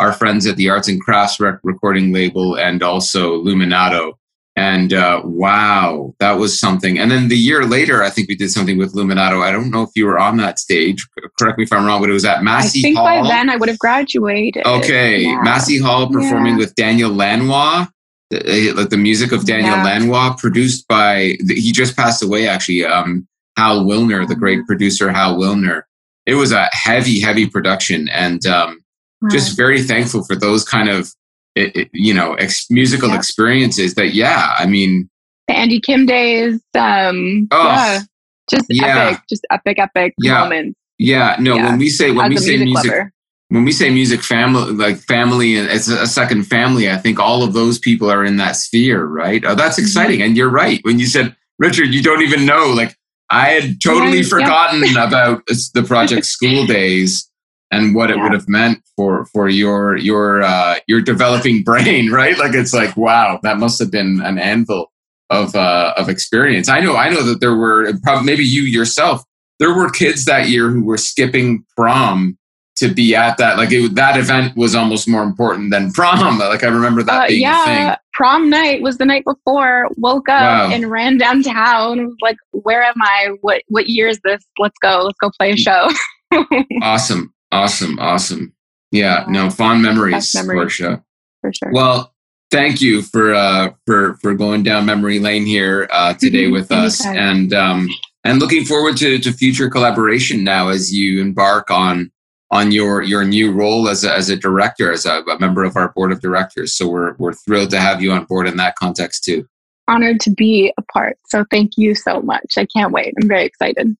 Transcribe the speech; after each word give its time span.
our 0.00 0.12
friends 0.12 0.46
at 0.46 0.56
the 0.56 0.70
Arts 0.70 0.88
and 0.88 1.00
Crafts 1.00 1.38
rec- 1.38 1.60
recording 1.62 2.12
label 2.12 2.56
and 2.58 2.82
also 2.82 3.40
Luminato. 3.42 4.14
And 4.54 4.92
uh, 4.92 5.22
wow, 5.24 6.14
that 6.20 6.32
was 6.32 6.60
something. 6.60 6.98
And 6.98 7.10
then 7.10 7.28
the 7.28 7.36
year 7.38 7.64
later, 7.64 8.02
I 8.02 8.10
think 8.10 8.28
we 8.28 8.36
did 8.36 8.50
something 8.50 8.76
with 8.76 8.92
Luminato. 8.94 9.42
I 9.42 9.50
don't 9.50 9.70
know 9.70 9.82
if 9.82 9.88
you 9.96 10.04
were 10.04 10.18
on 10.18 10.36
that 10.36 10.58
stage. 10.58 11.06
Correct 11.38 11.56
me 11.56 11.64
if 11.64 11.72
I'm 11.72 11.86
wrong, 11.86 12.00
but 12.02 12.10
it 12.10 12.12
was 12.12 12.26
at 12.26 12.42
Massey 12.42 12.80
Hall. 12.92 13.06
I 13.06 13.12
think 13.14 13.22
Hall. 13.22 13.22
by 13.22 13.34
then 13.34 13.48
I 13.50 13.56
would 13.56 13.70
have 13.70 13.78
graduated. 13.78 14.66
Okay, 14.66 15.22
Yeah. 15.22 15.40
Massey 15.42 15.78
Hall 15.78 16.06
performing 16.10 16.52
Yeah. 16.54 16.58
with 16.58 16.74
Daniel 16.74 17.10
Lanois. 17.10 17.86
the, 18.30 18.72
like 18.72 18.88
the 18.88 18.96
music 18.96 19.30
of 19.32 19.44
Daniel 19.44 19.76
Yeah. 19.76 19.84
Lanois, 19.84 20.34
produced 20.38 20.88
by 20.88 21.36
he 21.48 21.70
just 21.72 21.94
passed 21.96 22.22
away 22.22 22.46
actually. 22.48 22.82
Um, 22.84 23.26
Hal 23.58 23.84
Willner, 23.84 24.26
the 24.26 24.32
Mm-hmm. 24.34 24.40
great 24.40 24.66
producer 24.66 25.10
Hal 25.12 25.36
Willner. 25.38 25.82
It 26.26 26.34
was 26.36 26.52
a 26.52 26.68
heavy, 26.72 27.20
heavy 27.20 27.46
production, 27.46 28.08
and 28.10 28.46
um, 28.46 28.80
just 29.30 29.56
very 29.56 29.82
thankful 29.82 30.24
for 30.24 30.34
those 30.36 30.64
kind 30.64 30.88
of 30.88 31.10
it, 31.54 31.76
it- 31.76 31.90
you 31.92 32.14
know 32.14 32.34
ex- 32.34 32.70
musical 32.70 33.08
Yeah. 33.10 33.16
experiences. 33.16 33.94
That 33.94 34.14
yeah, 34.14 34.54
I 34.58 34.66
mean, 34.66 35.08
the 35.48 35.54
Andy 35.56 35.80
Kim 35.80 36.06
days. 36.06 36.60
Um, 36.74 37.48
Oh, 37.50 37.64
yeah, 37.64 38.00
just 38.50 38.66
yeah. 38.68 39.08
epic, 39.08 39.20
just 39.28 39.46
epic, 39.50 39.78
epic 39.78 40.14
Yeah. 40.18 40.40
moments. 40.40 40.78
yeah, 40.98 41.36
no. 41.38 41.56
Yeah. 41.56 41.66
When 41.70 41.78
we 41.78 41.88
say 41.88 42.10
when 42.10 42.26
As 42.26 42.30
we 42.30 42.36
say 42.38 42.56
music, 42.64 42.90
music, 42.92 43.04
when 43.48 43.64
we 43.64 43.72
say 43.72 43.90
music 43.90 44.22
family, 44.22 44.72
like 44.72 44.96
family, 44.98 45.54
it's 45.56 45.88
a 45.88 46.06
second 46.06 46.44
family. 46.44 46.90
I 46.90 46.96
think 46.96 47.18
all 47.18 47.42
of 47.42 47.52
those 47.52 47.78
people 47.78 48.10
are 48.10 48.24
in 48.24 48.36
that 48.38 48.56
sphere, 48.56 49.04
right? 49.04 49.44
Oh, 49.44 49.54
that's 49.54 49.76
Mhm. 49.78 49.82
exciting. 49.82 50.22
And 50.22 50.36
you're 50.36 50.48
right 50.50 50.80
when 50.82 50.98
you 50.98 51.06
said 51.06 51.34
Richard, 51.58 51.92
you 51.94 52.02
don't 52.02 52.22
even 52.22 52.44
know. 52.46 52.72
Like 52.74 52.96
I 53.30 53.48
had 53.50 53.80
totally 53.80 54.18
Right, 54.18 54.26
forgotten 54.26 54.84
about 54.96 55.46
the 55.74 55.82
project 55.82 56.26
School 56.26 56.66
Days 56.78 57.28
and 57.72 57.94
what 57.94 58.10
it 58.10 58.16
Yeah. 58.16 58.22
would 58.22 58.32
have 58.34 58.48
meant 58.48 58.78
for 58.96 59.24
for 59.32 59.48
your 59.48 59.96
your 59.96 60.42
uh, 60.42 60.76
your 60.86 61.00
developing 61.00 61.62
brain, 61.68 62.10
right? 62.12 62.38
Like 62.38 62.54
it's 62.54 62.72
like 62.74 62.96
wow, 62.96 63.40
that 63.42 63.58
must 63.58 63.80
have 63.80 63.90
been 63.90 64.20
an 64.22 64.38
anvil 64.38 64.92
of 65.30 65.56
uh, 65.56 65.94
of 65.96 66.08
experience. 66.08 66.68
I 66.68 66.80
know, 66.80 66.94
I 66.96 67.08
know 67.08 67.22
that 67.24 67.40
there 67.40 67.54
were 67.56 67.92
probably 68.04 68.26
maybe 68.26 68.44
you 68.44 68.62
yourself. 68.62 69.24
There 69.58 69.74
were 69.74 69.90
kids 69.90 70.24
that 70.26 70.48
year 70.48 70.68
who 70.70 70.84
were 70.84 70.98
skipping 70.98 71.64
prom 71.76 72.36
to 72.76 72.88
be 72.88 73.14
at 73.14 73.36
that. 73.38 73.58
Like 73.58 73.70
it, 73.72 73.94
that 73.94 74.16
event 74.16 74.56
was 74.56 74.74
almost 74.74 75.06
more 75.08 75.22
important 75.22 75.70
than 75.70 75.92
prom. 75.92 76.38
Like 76.52 76.64
I 76.64 76.68
remember 76.68 77.02
that 77.04 77.24
Uh, 77.24 77.28
being 77.28 77.42
yeah, 77.42 77.96
prom 78.14 78.50
night 78.50 78.82
was 78.82 78.98
the 78.98 79.04
night 79.06 79.24
before. 79.24 79.88
Woke 79.98 80.28
up 80.28 80.40
Wow. 80.42 80.70
and 80.72 80.90
ran 80.90 81.16
downtown. 81.18 82.14
Like, 82.20 82.36
where 82.50 82.82
am 82.82 83.00
I? 83.00 83.28
What 83.42 83.62
what 83.68 83.88
year 83.88 84.08
is 84.08 84.18
this? 84.24 84.42
Let's 84.58 84.76
go. 84.82 85.02
Let's 85.04 85.18
go 85.20 85.30
play 85.38 85.52
a 85.52 85.56
show. 85.56 85.88
Awesome, 86.82 87.31
awesome, 87.52 87.98
awesome. 88.00 88.52
Yeah, 88.90 89.24
Yeah. 89.26 89.32
no 89.32 89.50
fond 89.50 89.82
memories, 89.82 90.34
memories. 90.34 90.56
Portia. 90.58 91.02
For 91.40 91.52
sure. 91.52 91.72
Well, 91.72 92.12
thank 92.50 92.80
you 92.80 93.02
for 93.02 93.32
uh, 93.34 93.70
for 93.86 94.14
for 94.16 94.34
going 94.34 94.62
down 94.62 94.86
memory 94.86 95.18
lane 95.18 95.46
here 95.46 95.88
uh, 95.92 96.14
today 96.14 96.44
Mhm, 96.48 96.52
with 96.52 96.72
us, 96.72 97.04
anytime. 97.04 97.28
and 97.36 97.54
um, 97.54 97.88
and 98.24 98.38
looking 98.40 98.64
forward 98.64 98.96
to 98.98 99.18
to 99.18 99.32
future 99.32 99.68
collaboration 99.70 100.44
now 100.44 100.68
as 100.68 100.92
you 100.92 101.20
embark 101.20 101.70
on 101.70 102.10
on 102.50 102.70
your 102.70 103.02
your 103.02 103.24
new 103.24 103.50
role 103.50 103.88
as 103.88 104.04
a, 104.04 104.12
as 104.14 104.28
a 104.28 104.36
director, 104.36 104.92
as 104.92 105.06
a, 105.06 105.22
a 105.22 105.38
member 105.40 105.64
of 105.64 105.74
our 105.76 105.88
board 105.94 106.12
of 106.12 106.20
directors. 106.20 106.76
So 106.76 106.86
we're 106.88 107.14
we're 107.18 107.32
thrilled 107.32 107.70
to 107.70 107.80
have 107.80 108.02
you 108.02 108.12
on 108.12 108.24
board 108.26 108.46
in 108.46 108.56
that 108.58 108.76
context 108.76 109.24
too. 109.24 109.46
Honored 109.88 110.20
to 110.20 110.30
be 110.30 110.72
a 110.78 110.82
part. 110.92 111.16
So 111.28 111.44
thank 111.50 111.72
you 111.76 111.94
so 111.94 112.20
much. 112.22 112.52
I 112.56 112.66
can't 112.66 112.92
wait. 112.92 113.14
I'm 113.20 113.26
very 113.26 113.44
excited. 113.46 113.96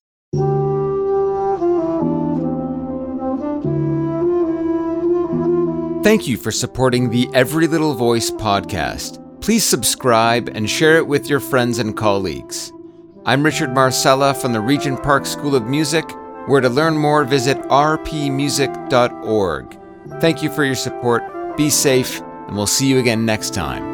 Thank 6.03 6.27
you 6.27 6.35
for 6.35 6.51
supporting 6.51 7.09
the 7.09 7.29
Every 7.33 7.65
Little 7.65 7.93
Voice 7.93 8.29
podcast. 8.29 9.21
Please 9.39 9.63
subscribe 9.63 10.49
and 10.49 10.69
share 10.69 10.97
it 10.97 11.07
with 11.07 11.29
your 11.29 11.39
friends 11.39 11.79
and 11.79 11.95
colleagues. 11.95 12.73
I'm 13.25 13.41
Richard 13.41 13.73
Marcella 13.73 14.33
from 14.33 14.51
the 14.51 14.59
Regent 14.59 15.01
Park 15.01 15.25
School 15.25 15.55
of 15.55 15.65
Music, 15.65 16.03
where 16.47 16.59
to 16.59 16.67
learn 16.67 16.97
more, 16.97 17.23
visit 17.23 17.57
rpmusic.org. 17.69 19.79
Thank 20.19 20.43
you 20.43 20.51
for 20.51 20.65
your 20.65 20.75
support, 20.75 21.55
be 21.55 21.69
safe, 21.69 22.19
and 22.19 22.57
we'll 22.57 22.67
see 22.67 22.87
you 22.87 22.99
again 22.99 23.25
next 23.25 23.53
time. 23.53 23.92